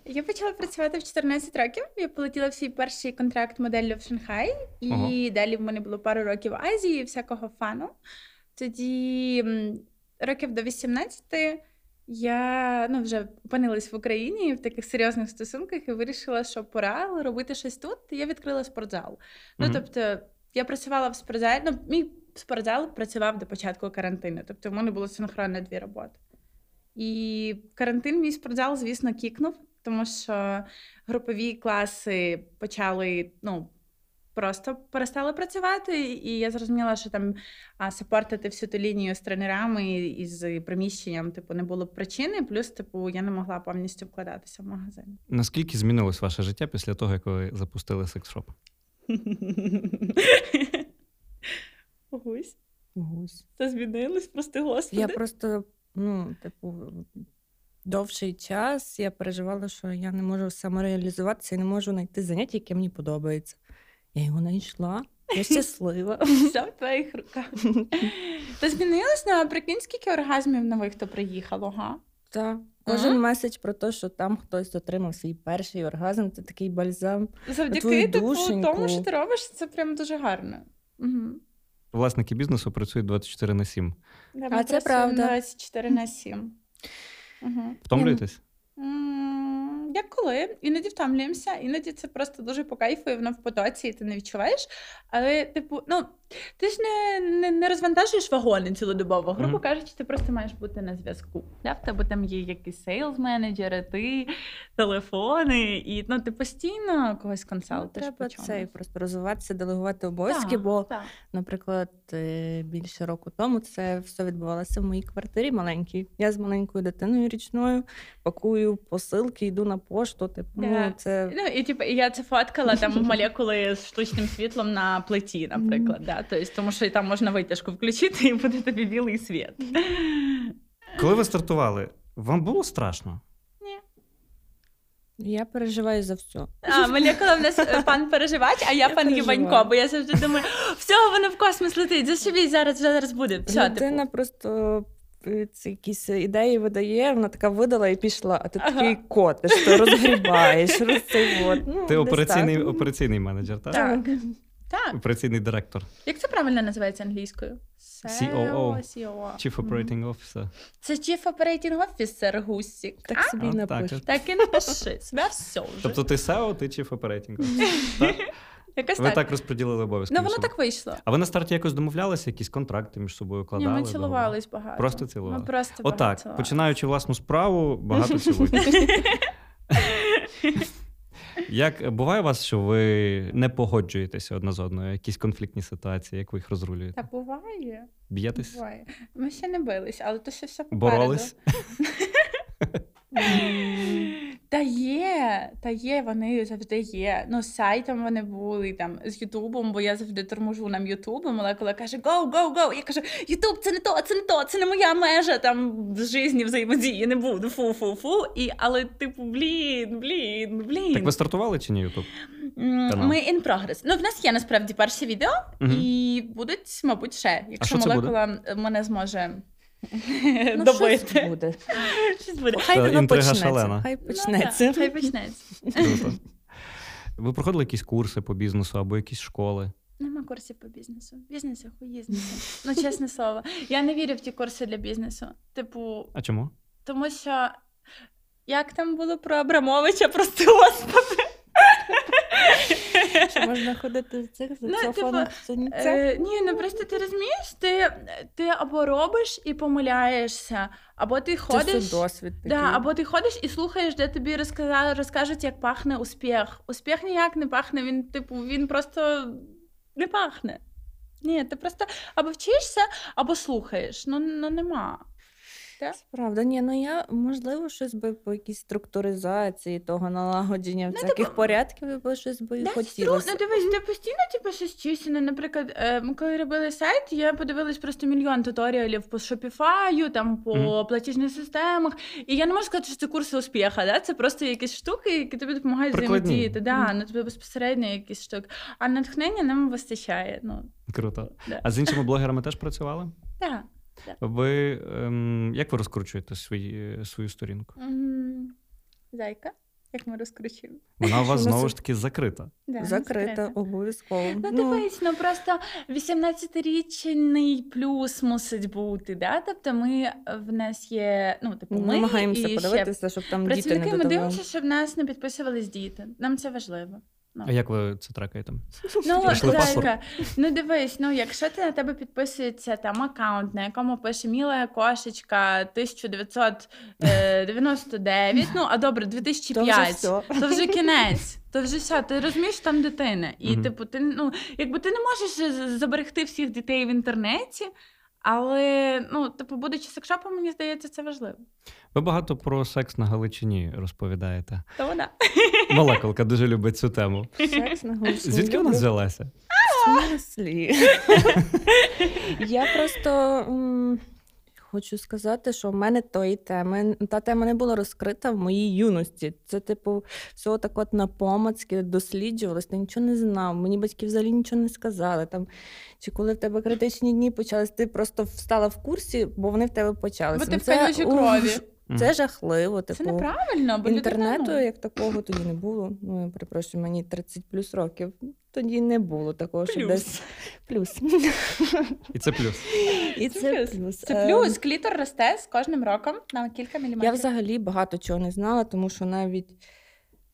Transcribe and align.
Я 0.07 0.23
почала 0.23 0.53
працювати 0.53 0.99
в 0.99 1.05
14 1.05 1.57
років. 1.57 1.85
Я 1.97 2.09
полетіла 2.09 2.49
в 2.49 2.55
свій 2.55 2.69
перший 2.69 3.13
контракт 3.13 3.59
моделлю 3.59 3.95
в 3.99 4.03
Шанхай, 4.03 4.55
і 4.81 4.93
Ого. 4.93 5.31
далі 5.31 5.57
в 5.57 5.61
мене 5.61 5.81
було 5.81 5.99
пару 5.99 6.25
років 6.25 6.53
в 6.53 6.55
Азії, 6.55 7.03
всякого 7.03 7.51
фану. 7.59 7.89
Тоді 8.55 9.45
років 10.19 10.53
до 10.53 10.63
18 10.63 11.25
я 12.07 12.89
ну, 12.91 13.03
вже 13.03 13.29
опинилась 13.45 13.93
в 13.93 13.97
Україні 13.97 14.55
в 14.55 14.63
таких 14.63 14.85
серйозних 14.85 15.31
стосунках 15.31 15.89
і 15.89 15.93
вирішила, 15.93 16.45
що 16.45 16.65
пора 16.65 17.23
робити 17.23 17.55
щось 17.55 17.77
тут. 17.77 17.99
І 18.11 18.17
я 18.17 18.27
відкрила 18.27 18.65
спортзал. 18.65 19.19
Ну, 19.59 19.71
тобто, 19.73 20.19
я 20.55 20.65
працювала 20.65 21.09
в 21.09 21.17
спортзалі. 21.17 21.63
Ну, 21.65 21.79
мій 21.89 22.11
спортзал 22.35 22.95
працював 22.95 23.39
до 23.39 23.47
початку 23.47 23.91
карантину. 23.91 24.41
Тобто, 24.47 24.71
в 24.71 24.73
мене 24.73 24.91
було 24.91 25.09
синхронно 25.09 25.61
дві 25.61 25.79
роботи. 25.79 26.19
І 26.95 27.57
карантин 27.75 28.21
мій 28.21 28.33
спортзал, 28.33 28.77
звісно, 28.77 29.15
кікнув, 29.15 29.55
тому 29.83 30.07
що 30.07 30.65
групові 31.07 31.55
класи 31.55 32.45
почали, 32.59 33.31
ну. 33.43 33.69
Просто 34.35 34.77
перестали 34.91 35.33
працювати, 35.33 36.13
і 36.13 36.39
я 36.39 36.51
зрозуміла, 36.51 36.97
що 36.97 37.11
там 37.11 37.35
а, 37.79 37.91
сапортити 37.91 38.49
всю 38.49 38.71
ту 38.71 38.79
лінію 38.79 39.15
з 39.15 39.21
тренерами 39.21 39.99
і 39.99 40.27
з 40.27 40.61
приміщенням, 40.61 41.33
типу, 41.33 41.55
не 41.55 41.63
було 41.63 41.87
причини. 41.87 42.43
Плюс, 42.43 42.71
типу, 42.71 43.11
я 43.11 43.23
не 43.23 43.31
могла 43.31 43.61
повністю 43.61 44.07
вкладатися 44.07 44.63
в 44.63 44.67
магазин. 44.67 45.19
Наскільки 45.29 45.79
змінилось 45.79 46.23
ваше 46.23 46.43
життя 46.43 46.67
після 46.67 46.95
того, 46.95 47.13
як 47.13 47.27
ви 47.27 47.51
запустили 47.53 48.07
секс-шоп? 48.07 48.49
Гусь, 52.11 52.57
Гусь. 52.95 53.45
це 53.59 53.71
змінилось, 53.71 54.27
прости 54.27 54.61
господи. 54.61 55.01
Я 55.01 55.09
просто, 55.09 55.65
ну, 55.95 56.37
типу, 56.43 56.75
довший 57.85 58.33
час 58.33 59.01
я 59.01 59.11
переживала, 59.11 59.69
що 59.69 59.93
я 59.93 60.13
не 60.13 60.23
можу 60.23 60.51
самореалізуватися 60.51 61.55
і 61.55 61.59
не 61.59 61.65
можу 61.65 61.91
знайти 61.91 62.23
заняття, 62.23 62.57
яке 62.59 62.75
мені 62.75 62.89
подобається. 62.89 63.57
Я 64.15 64.25
його 64.25 64.39
знайшла. 64.39 65.03
Я 65.37 65.43
щаслива. 65.45 66.19
Все 66.23 66.61
в 66.61 66.79
твоїх 66.79 67.15
руках. 67.15 67.47
Та 68.61 68.71
змінилось, 68.71 69.27
а 69.27 69.45
прикинь, 69.45 69.81
скільки 69.81 70.13
оргазмів 70.13 70.65
нових 70.65 70.95
то 70.95 71.07
приїхало, 71.07 71.71
га? 71.71 71.97
Так. 72.31 72.59
Кожен 72.85 73.11
Ага. 73.11 73.19
меседж 73.19 73.57
про 73.57 73.73
те, 73.73 73.93
що 73.93 74.09
там 74.09 74.37
хтось 74.37 74.75
отримав 74.75 75.15
свій 75.15 75.35
перший 75.35 75.85
оргазм, 75.85 76.31
це 76.31 76.43
такий 76.43 76.71
бальзам. 76.71 77.29
Завдяки 77.49 77.81
твою 77.81 78.03
типу, 78.03 78.35
тому, 78.63 78.89
що 78.89 79.01
ти 79.01 79.11
робиш, 79.11 79.51
це 79.51 79.67
прям 79.67 79.95
дуже 79.95 80.19
гарно. 80.19 80.57
Угу. 80.99 81.41
Власники 81.93 82.35
бізнесу 82.35 82.73
працюють 82.73 83.07
24 83.07 83.55
на 83.55 83.65
7. 83.65 83.95
А 84.51 84.65
це 84.65 84.81
правда. 84.81 85.27
24 85.27 85.91
на 85.91 86.07
7. 86.07 86.53
Угу. 87.43 87.77
Втомлюєтесь? 87.83 88.41
Як 89.95 90.11
коли? 90.11 90.57
Іноді 90.61 90.89
втомлюємося, 90.89 91.55
іноді 91.55 91.93
це 91.93 92.09
просто 92.09 92.43
дуже 92.43 92.65
по 92.65 92.77
кайфу, 92.77 93.11
і 93.11 93.17
воно 93.17 93.31
в 93.31 93.43
потоці, 93.43 93.89
і 93.89 93.93
ти 93.93 94.05
не 94.05 94.17
відчуваєш. 94.17 94.69
Але, 95.11 95.45
типу, 95.45 95.83
ну, 95.89 96.07
ти 96.57 96.69
ж 96.69 96.77
не, 96.81 97.21
не, 97.31 97.51
не 97.51 97.69
розвантажуєш 97.69 98.33
вагони 98.33 98.73
цілодобово. 98.73 99.33
Грубо 99.33 99.53
Мгм. 99.53 99.61
кажучи, 99.63 99.93
ти 99.97 100.05
просто 100.05 100.33
маєш 100.33 100.53
бути 100.53 100.83
на 100.83 100.97
зв'язку. 100.97 101.45
Да? 101.63 101.73
В 101.73 101.83
тебе 101.83 102.05
там 102.05 102.25
є 102.25 102.41
якісь 102.41 102.85
сейлз-менеджери, 102.87 103.83
ти, 103.91 104.27
телефони, 104.77 105.77
і 105.77 106.05
ну, 106.09 106.21
ти 106.21 106.33
постійно 106.33 107.19
когось 107.23 107.45
Ну, 107.45 107.49
консалтиш. 107.49 108.03
треба 108.03 108.17
по 108.17 108.29
чомусь. 108.29 108.47
цей 108.47 108.67
просто 108.67 108.99
розвиватися, 108.99 109.55
делегувати 109.55 110.07
обов'язки, 110.07 110.57
бо, 110.59 110.83
так. 110.83 111.03
наприклад, 111.33 111.89
е, 112.13 112.63
більше 112.63 113.07
року 113.07 113.31
тому 113.37 113.61
це 113.61 113.99
все 113.99 114.25
відбувалося 114.25 114.81
в 114.81 114.85
моїй 114.85 115.03
квартирі 115.03 115.53
маленькій. 115.53 116.09
Я 116.19 116.33
з 116.33 116.39
маленькою 116.39 116.85
дитиною 116.85 117.29
річною 117.29 117.83
пакую 118.23 118.77
посилки, 118.77 119.47
йду 119.47 119.65
на 119.65 119.79
пошту. 119.79 120.29
Типу, 120.29 120.49
Да. 120.55 120.67
ну, 120.67 120.93
це 120.97 121.31
Ну, 121.37 121.47
і 121.47 121.63
типу, 121.63 121.85
я 121.85 122.11
це 122.11 122.23
фоткала 122.23 122.77
там 122.77 122.93
молекули 123.03 123.75
з 123.77 123.87
штучним 123.87 124.27
світлом 124.27 124.73
на 124.73 125.01
плиті, 125.09 125.49
наприклад. 125.49 126.03
Да? 126.07 126.23
Тобто, 126.29 126.53
тому 126.57 126.73
що 126.73 126.85
і 126.85 126.91
там 126.91 127.07
можна 127.07 127.31
витяжку 127.31 127.73
включити, 127.73 128.29
і 128.29 128.35
буде 128.35 128.61
тобі 128.61 128.85
білий 128.85 129.19
світ. 129.19 129.53
Коли 131.01 131.15
ви 131.15 131.25
стартували, 131.25 131.89
вам 132.17 132.45
було 132.45 132.65
страшно? 132.65 133.21
я 135.19 135.45
переживаю 135.45 136.03
за 136.03 136.15
все. 136.15 136.47
А, 136.63 136.89
молекула 136.89 137.35
в 137.37 137.41
нас 137.41 137.59
е, 137.59 137.83
пан 137.87 138.11
переживач, 138.11 138.59
а 138.69 138.73
я, 138.73 138.89
Я 138.89 138.95
пан 138.95 139.05
переживаю. 139.05 139.41
Єванько, 139.41 139.69
бо 139.69 139.75
я 139.75 139.89
завжди 139.89 140.13
думаю, 140.21 140.45
все, 140.79 140.95
воно 141.13 141.29
в 141.29 141.39
космос 141.39 141.77
летить, 141.77 142.07
зашибіть, 142.07 142.51
зараз 142.51 142.79
зараз 142.79 143.13
буде. 143.13 143.39
Все, 143.47 143.69
Людина 143.69 144.03
типу. 144.03 144.13
просто 144.13 144.85
е, 145.27 145.47
ці 145.47 145.71
якісь 145.71 146.09
ідеї 146.09 146.59
видає, 146.59 147.13
вона 147.13 147.29
така 147.29 147.49
видала 147.49 147.89
і 147.89 147.97
пішла, 147.97 148.41
а 148.45 148.49
ти 148.49 148.61
Ага. 148.63 148.73
такий 148.73 148.97
котиш, 149.09 149.65
ти 149.65 149.77
розгрібаєш, 149.77 150.81
роз 150.81 151.03
цей 151.03 151.45
от. 151.45 151.61
Ну, 151.67 151.87
Ти 151.87 151.97
операційний, 151.97 152.57
так. 152.57 152.69
операційний 152.69 153.21
менеджер, 153.21 153.59
так? 153.61 153.75
Так. 153.75 154.09
Так. 154.75 154.95
Операційний 154.95 155.41
директор. 155.41 155.83
Як 156.07 156.19
це 156.19 156.29
правильно 156.29 156.63
називається 156.63 157.05
англійською? 157.05 157.59
COO. 158.05 158.77
COO. 158.77 159.33
Chief. 159.37 159.57
Operating 159.57 160.09
Officer. 160.09 160.49
Це 160.81 160.95
Chief 160.95 161.23
Operating 161.25 161.79
Officer 161.87 162.45
Гусік. 162.45 163.03
Так 163.03 163.23
собі 163.23 163.47
А, 163.47 163.63
і 163.63 163.67
так, 163.67 164.01
так. 164.01 164.29
І 164.29 164.35
напиши. 164.35 164.99
Себе 165.01 165.27
все 165.31 165.61
вже. 165.61 165.71
Тобто 165.83 166.05
ти 166.05 166.15
SEO, 166.15 166.55
ти 166.55 166.67
Chief 166.67 166.89
Operating 166.89 167.37
Officer. 167.37 167.69
Так? 167.99 168.17
Якось 168.77 168.99
Ви 168.99 169.05
так. 169.05 169.15
так 169.15 169.31
розподілили 169.31 169.85
обов'язки. 169.85 170.15
Ну, 170.19 170.23
воно 170.23 170.39
так 170.39 170.59
вийшло. 170.59 170.95
А 171.05 171.11
ви 171.11 171.19
на 171.19 171.27
старті 171.27 171.55
якось 171.55 171.73
домовлялися, 171.73 172.31
якісь 172.31 172.49
контракти 172.49 173.01
між 173.01 173.17
собою 173.17 173.43
Ні, 173.43 173.49
кладали? 173.49 173.71
ми 173.71 173.77
договори? 173.77 173.93
цілувались 173.93 174.49
багато. 174.49 174.79
Просто 174.79 175.07
цілували? 175.07 175.39
Ми 175.39 175.45
просто 175.45 175.83
багато 175.83 176.05
Отак, 176.05 176.21
цілувались. 176.21 176.45
починаючи 176.45 176.87
власну 176.87 177.15
справу, 177.15 177.77
багато 177.77 178.19
цілують. 178.19 178.55
Як 181.49 181.91
буває 181.91 182.21
у 182.21 182.25
вас, 182.25 182.45
що 182.45 182.61
ви 182.61 182.81
не 183.33 183.49
погоджуєтеся 183.49 184.37
одна 184.37 184.53
з 184.53 184.59
одною? 184.61 184.93
Якісь 184.93 185.17
конфліктні 185.17 185.63
ситуації, 185.63 186.19
як 186.19 186.33
ви 186.33 186.39
їх 186.39 186.51
розрулюєте? 186.51 187.03
Та 187.03 187.09
буває. 187.13 187.85
Б'єтесь? 188.11 188.55
буває. 188.55 188.87
Ми 189.15 189.31
ще 189.31 189.49
не 189.49 189.59
бились, 189.59 190.01
але 190.05 190.19
то 190.19 190.31
ще 190.31 190.47
все 190.47 190.65
попереду. 190.65 190.97
Боролись? 190.97 191.37
Та 194.55 194.61
є, 194.61 195.51
та 195.63 195.71
є, 195.71 196.03
вони 196.07 196.45
завжди 196.45 196.81
є. 196.81 197.27
Ну, 197.31 197.43
з 197.43 197.55
сайтом 197.55 198.03
вони 198.03 198.23
були 198.23 198.73
там 198.73 198.99
з 199.07 199.23
Ютубом, 199.23 199.73
бо 199.73 199.81
я 199.81 199.97
завжди 199.97 200.25
торможу 200.25 200.69
нам 200.69 200.87
Ютуб, 200.87 201.23
і 201.27 201.29
молекула 201.29 201.75
каже: 201.75 201.97
Go, 201.97 202.31
go, 202.31 202.55
go. 202.55 202.75
Я 202.77 202.83
кажу, 202.83 203.01
Ютуб, 203.29 203.59
це 203.59 203.73
не 203.73 203.79
то, 203.79 204.01
це 204.05 204.15
не 204.15 204.21
то, 204.21 204.45
це 204.45 204.59
не 204.59 204.67
моя 204.67 204.95
межа 204.95 205.39
там 205.39 205.87
в 205.95 206.05
житті 206.05 206.45
взаємодії, 206.45 207.07
не 207.07 207.17
буду. 207.17 207.51
Фу, 207.51 207.73
фу, 207.73 207.95
фу. 207.95 208.23
І, 208.37 208.51
але, 208.57 208.85
типу, 208.85 209.23
блін, 209.23 210.01
блін, 210.01 210.65
блін. 210.67 210.95
Так 210.95 211.05
ви 211.05 211.13
стартували 211.13 211.59
чи 211.59 211.73
ні, 211.73 211.81
Ютуб? 211.81 212.05
Ми 212.97 213.17
in 213.17 213.43
progress. 213.43 213.83
Ну, 213.85 213.97
в 213.97 214.03
нас 214.03 214.25
є 214.25 214.33
насправді 214.33 214.75
перші 214.75 215.07
відео, 215.07 215.31
Мгм. 215.61 215.73
і 215.81 216.23
будуть, 216.35 216.81
мабуть, 216.85 217.15
ще, 217.15 217.47
якщо 217.51 217.79
що 217.79 217.89
це 217.89 217.95
буде? 217.95 218.09
молекула 218.09 218.39
мене 218.57 218.83
зможе 218.83 219.31
Ну, 220.57 220.65
добити. 220.65 221.07
щось 221.09 221.29
буде. 221.29 221.55
Щось 222.23 222.39
буде. 222.39 222.59
Хай 222.61 222.77
Та 222.77 222.83
воно 222.83 222.99
інтрига 222.99 223.23
почнеться. 223.31 223.35
шалена. 223.49 223.83
Хай 223.83 223.99
Ну, 224.01 224.07
почнеться. 224.07 224.67
так, 224.67 224.77
Хай 224.77 224.91
почнеться. 224.91 225.45
Круто. 225.75 226.13
Ви 227.17 227.33
проходили 227.33 227.65
якісь 227.65 227.83
курси 227.83 228.21
по 228.21 228.35
бізнесу 228.35 228.79
або 228.79 228.97
якісь 228.97 229.21
школи? 229.21 229.73
Нема 229.99 230.23
курсів 230.25 230.57
по 230.57 230.69
бізнесу. 230.69 231.17
Бізнес 231.31 231.67
хуїзнеться. 231.79 232.63
Ну, 232.67 232.75
чесне 232.75 233.09
слово. 233.09 233.43
Я 233.69 233.83
не 233.83 233.95
вірю 233.95 234.15
в 234.15 234.21
ті 234.21 234.33
курси 234.33 234.67
для 234.67 234.77
бізнесу. 234.77 235.27
Типу, 235.53 236.07
А 236.13 236.23
чому? 236.23 236.51
тому 236.85 237.11
що 237.11 237.49
як 238.47 238.73
там 238.73 238.97
було 238.97 239.19
про 239.19 239.37
Абрамовича, 239.37 240.09
прости 240.09 240.45
господи. 240.47 241.23
Що 243.31 243.47
можна 243.47 243.75
ходити 243.75 244.21
в 244.21 244.29
цих 244.29 244.51
Ну, 244.61 244.93
типу, 244.93 245.17
Е, 245.73 246.17
ні, 246.19 246.41
ну 246.41 246.57
просто 246.57 246.85
ти 246.85 246.99
розумієш, 246.99 247.55
ти, 247.59 247.97
ти 248.35 248.49
або 248.49 248.87
робиш 248.87 249.41
і 249.45 249.55
помиляєшся, 249.55 250.69
або 250.97 251.21
ти 251.21 251.37
ходиш. 251.37 251.91
досвід 251.91 252.33
такий. 252.37 252.51
Да, 252.59 252.71
або 252.73 252.95
ти 252.95 253.05
ходиш 253.05 253.39
і 253.43 253.49
слухаєш, 253.49 253.95
де 253.95 254.09
тобі 254.09 254.37
розказали, 254.37 254.95
розкажуть, 254.95 255.45
як 255.45 255.61
пахне 255.61 255.97
успіх. 255.97 256.61
Успіх 256.67 257.03
ніяк 257.03 257.37
не 257.37 257.47
пахне, 257.47 257.83
він, 257.83 258.05
типу, 258.11 258.35
він 258.35 258.69
просто 258.69 259.27
не 259.97 260.07
пахне. 260.07 260.59
Ні, 261.23 261.45
ти 261.45 261.57
просто 261.57 261.87
або 262.15 262.31
вчишся, 262.31 262.81
або 263.15 263.37
слухаєш. 263.37 264.07
Ну, 264.07 264.19
ну 264.19 264.51
нема. 264.51 264.99
Це 265.81 265.93
правда, 266.11 266.45
ні, 266.45 266.63
ну 266.63 266.83
я 266.83 267.07
можливо 267.11 267.69
щось 267.69 267.95
би 267.95 268.13
по 268.13 268.33
якійсь 268.33 268.59
структуризації 268.59 269.81
того 269.81 270.11
налагодження 270.11 270.91
всяких 270.91 271.15
типу, 271.15 271.31
порядків 271.37 272.03
би 272.03 272.17
щось 272.17 272.41
би 272.43 272.63
Да, 272.63 272.71
хотілося. 272.71 273.31
Ну, 273.33 273.39
дивись, 273.39 273.65
ти 273.73 273.81
постійно 273.81 274.17
типу, 274.33 274.53
щось. 274.53 275.07
Ну, 275.07 275.21
Наприклад, 275.21 275.73
е, 275.77 276.01
ми 276.01 276.15
коли 276.15 276.37
робили 276.37 276.71
сайт, 276.71 277.13
я 277.13 277.33
подивилась 277.33 277.79
просто 277.79 278.07
мільйон 278.07 278.43
туторіалів 278.43 279.03
по 279.03 279.17
Shopify, 279.17 280.11
там 280.11 280.37
по 280.37 280.55
Мгм. 280.57 280.87
платіжних 280.87 281.31
системах. 281.31 281.93
І 282.27 282.37
я 282.37 282.47
не 282.47 282.53
можу 282.53 282.67
сказати, 282.67 282.87
що 282.89 282.97
це 282.97 283.07
курси 283.07 283.37
успіха. 283.37 283.87
Да? 283.87 284.01
Це 284.01 284.15
просто 284.15 284.45
якісь 284.45 284.75
штуки, 284.75 285.19
які 285.19 285.37
тобі 285.37 285.55
допомагають 285.55 285.95
взаємодіяти. 285.95 286.61
Да, 286.61 286.79
Мгм. 286.79 286.99
ну 286.99 287.05
тобі 287.05 287.23
безпосередньо 287.23 287.87
якісь 287.87 288.23
штуки. 288.23 288.49
А 288.79 288.89
натхнення 288.89 289.43
нам 289.43 289.71
вистачає. 289.71 290.41
Ну, 290.43 290.63
Круто. 290.95 291.29
да. 291.49 291.61
А 291.63 291.71
з 291.71 291.79
іншими 291.79 292.03
блогерами 292.03 292.43
теж 292.43 292.55
працювали? 292.57 293.07
Да. 293.41 293.63
Ви 294.21 294.83
ем, 294.93 295.53
як 295.55 295.73
ви 295.73 295.79
розкручуєте 295.79 296.37
свої, 296.37 297.05
свою 297.05 297.29
сторінку? 297.29 297.81
Зайка, 299.13 299.51
як 299.93 300.07
ми 300.07 300.17
розкручуємо. 300.17 300.79
Вона 300.99 301.23
у 301.23 301.25
вас 301.25 301.41
знову 301.41 301.69
ж 301.69 301.77
таки 301.77 301.95
закрита. 301.95 302.51
Да, 302.67 302.81
ну, 302.81 302.87
Закрита, 302.87 303.21
закрита. 303.37 303.61
обов'язково. 303.61 304.33
Ну, 304.43 304.53
дивись, 304.53 305.03
ну 305.03 305.15
просто 305.15 305.59
18-річний 305.89 307.63
плюс 307.71 308.23
мусить 308.23 308.73
бути. 308.73 309.15
Да? 309.15 309.41
Тобто 309.41 309.75
ми 309.75 310.13
в 310.47 310.53
нас 310.53 310.93
є, 310.93 311.39
ну, 311.43 311.57
типу, 311.57 311.75
ми 311.75 311.95
намагаємося 311.95 312.49
подивитися, 312.49 313.09
щоб 313.09 313.25
там 313.31 313.49
діти 313.49 313.57
не 313.57 313.63
працівники, 313.63 313.97
ми 313.97 314.05
дивимося, 314.05 314.43
щоб 314.43 314.63
в 314.63 314.67
нас 314.67 314.97
не 314.97 315.05
підписувались 315.05 315.69
діти. 315.69 316.07
Нам 316.19 316.37
це 316.37 316.51
важливо. 316.51 317.01
А 317.47 317.53
як 317.53 317.71
ви 317.71 317.97
це 317.97 318.13
трекаєте? 318.13 318.53
Ну. 319.07 319.23
Зайка, 319.43 319.99
ну 320.37 320.51
дивись, 320.51 321.01
ну 321.01 321.13
якщо 321.13 321.51
ти 321.51 321.65
на 321.65 321.73
тебе 321.73 321.95
підписується 321.95 322.77
там 322.77 323.03
аккаунт, 323.03 323.55
на 323.55 323.65
якому 323.65 323.99
пише 323.99 324.29
Міла 324.29 324.67
кошечка 324.67 325.61
1999, 325.61 328.49
ну 328.55 328.67
а 328.71 328.79
добре, 328.79 329.05
То 329.05 329.09
вже 329.09 329.21
2005, 329.21 330.01
то 330.41 330.49
вже 330.49 330.67
кінець. 330.67 331.39
То 331.53 331.63
вже 331.63 331.77
все, 331.77 332.03
ти 332.03 332.21
розумієш, 332.21 332.61
там 332.61 332.83
дитина. 332.83 333.33
І, 333.39 333.53
Мгм. 333.53 333.63
типу, 333.63 333.85
ти 333.85 334.01
ну, 334.01 334.33
якби 334.59 334.79
ти 334.79 334.91
не 334.91 334.97
можеш 334.99 335.31
заберегти 335.79 336.25
всіх 336.25 336.51
дітей 336.51 336.87
в 336.87 336.89
інтернеті, 336.89 337.67
але 338.21 339.01
ну, 339.13 339.31
типу, 339.31 339.57
будучи 339.57 339.89
секшопом, 339.89 340.35
мені 340.35 340.51
здається, 340.51 340.89
це 340.89 341.03
важливо. 341.03 341.37
Ви 341.95 342.01
багато 342.01 342.37
про 342.37 342.65
секс 342.65 342.99
на 342.99 343.07
Галичині 343.07 343.73
розповідаєте. 343.77 344.63
То 344.79 344.87
вона. 344.87 345.09
Молекулка 345.71 346.25
дуже 346.25 346.47
любить 346.47 346.79
цю 346.79 346.91
тему. 346.91 347.27
Секс 347.39 347.83
на 347.85 347.95
Галичині. 347.95 348.19
Звідки 348.35 348.59
вона 348.59 348.71
взялася? 348.71 349.25
В 349.25 350.09
смислі? 350.09 350.75
Я 352.49 352.67
просто 352.77 353.11
м, 353.49 353.99
хочу 354.71 354.99
сказати, 354.99 355.53
що 355.53 355.71
в 355.71 355.75
мене 355.75 356.03
тої 356.03 356.37
теми, 356.37 356.97
та 357.11 357.21
тема 357.21 357.47
не 357.47 357.55
була 357.55 357.77
розкрита 357.77 358.31
в 358.31 358.37
моїй 358.37 358.75
юності. 358.77 359.35
Це, 359.47 359.61
типу, 359.61 360.05
всього 360.35 360.59
так 360.59 360.79
от 360.79 360.93
на 360.93 361.07
помацьки 361.07 361.83
досліджувалось, 361.83 362.67
ти 362.67 362.77
нічого 362.77 363.07
не 363.07 363.17
знав. 363.17 363.57
Мені 363.57 363.79
батьки 363.79 364.07
взагалі 364.07 364.33
нічого 364.33 364.63
не 364.63 364.69
сказали. 364.69 365.27
Там, 365.27 365.47
чи 365.99 366.11
коли 366.11 366.35
в 366.35 366.37
тебе 366.37 366.63
критичні 366.63 367.13
дні 367.13 367.31
почались, 367.31 367.71
ти 367.71 367.87
просто 367.87 368.23
встала 368.23 368.67
в 368.69 368.83
курсі, 368.83 369.27
бо 369.37 369.51
вони 369.51 369.67
в 369.67 369.71
тебе 369.71 369.93
почалися. 369.93 370.45
Бо 370.45 370.51
ти 370.51 370.57
Ну, 370.57 370.59
в 370.59 370.95
це, 370.95 371.05
крові. 371.05 371.51
Це 371.99 372.13
жахливо. 372.13 372.83
Це 372.83 372.95
Типу, 372.95 373.11
неправильно, 373.13 373.79
бо 373.79 373.89
Інтернету 373.89 374.43
людина, 374.43 374.59
ну, 374.59 374.65
як 374.65 374.79
такого 374.79 375.23
тоді 375.23 375.45
не 375.45 375.55
було. 375.55 375.93
Ну, 376.03 376.23
я 376.23 376.29
перепрошую, 376.29 376.83
мені 376.83 377.03
30 377.03 377.45
плюс 377.51 377.75
років. 377.75 378.13
Тоді 378.51 378.81
не 378.81 378.99
було 378.99 379.35
такого, 379.35 379.67
що 379.67 379.75
Плюс. 379.75 379.89
десь 379.89 380.23
плюс. 380.67 381.01
І 382.15 382.19
це 382.19 382.33
плюс. 382.33 382.61
І 383.17 383.29
це 383.29 383.55
плюс. 383.55 383.71
плюс. 383.71 383.99
Це 383.99 384.15
Е, 384.15 384.27
плюс. 384.27 384.59
Клітор 384.59 384.97
росте 384.99 385.37
з 385.39 385.47
кожним 385.47 385.85
роком 385.85 386.15
на 386.35 386.51
кілька 386.51 386.79
міліметрів. 386.79 387.05
Я 387.05 387.13
взагалі 387.13 387.59
багато 387.59 387.99
чого 387.99 388.19
не 388.19 388.31
знала, 388.31 388.65
тому 388.65 388.89
що 388.91 389.05
навіть 389.05 389.51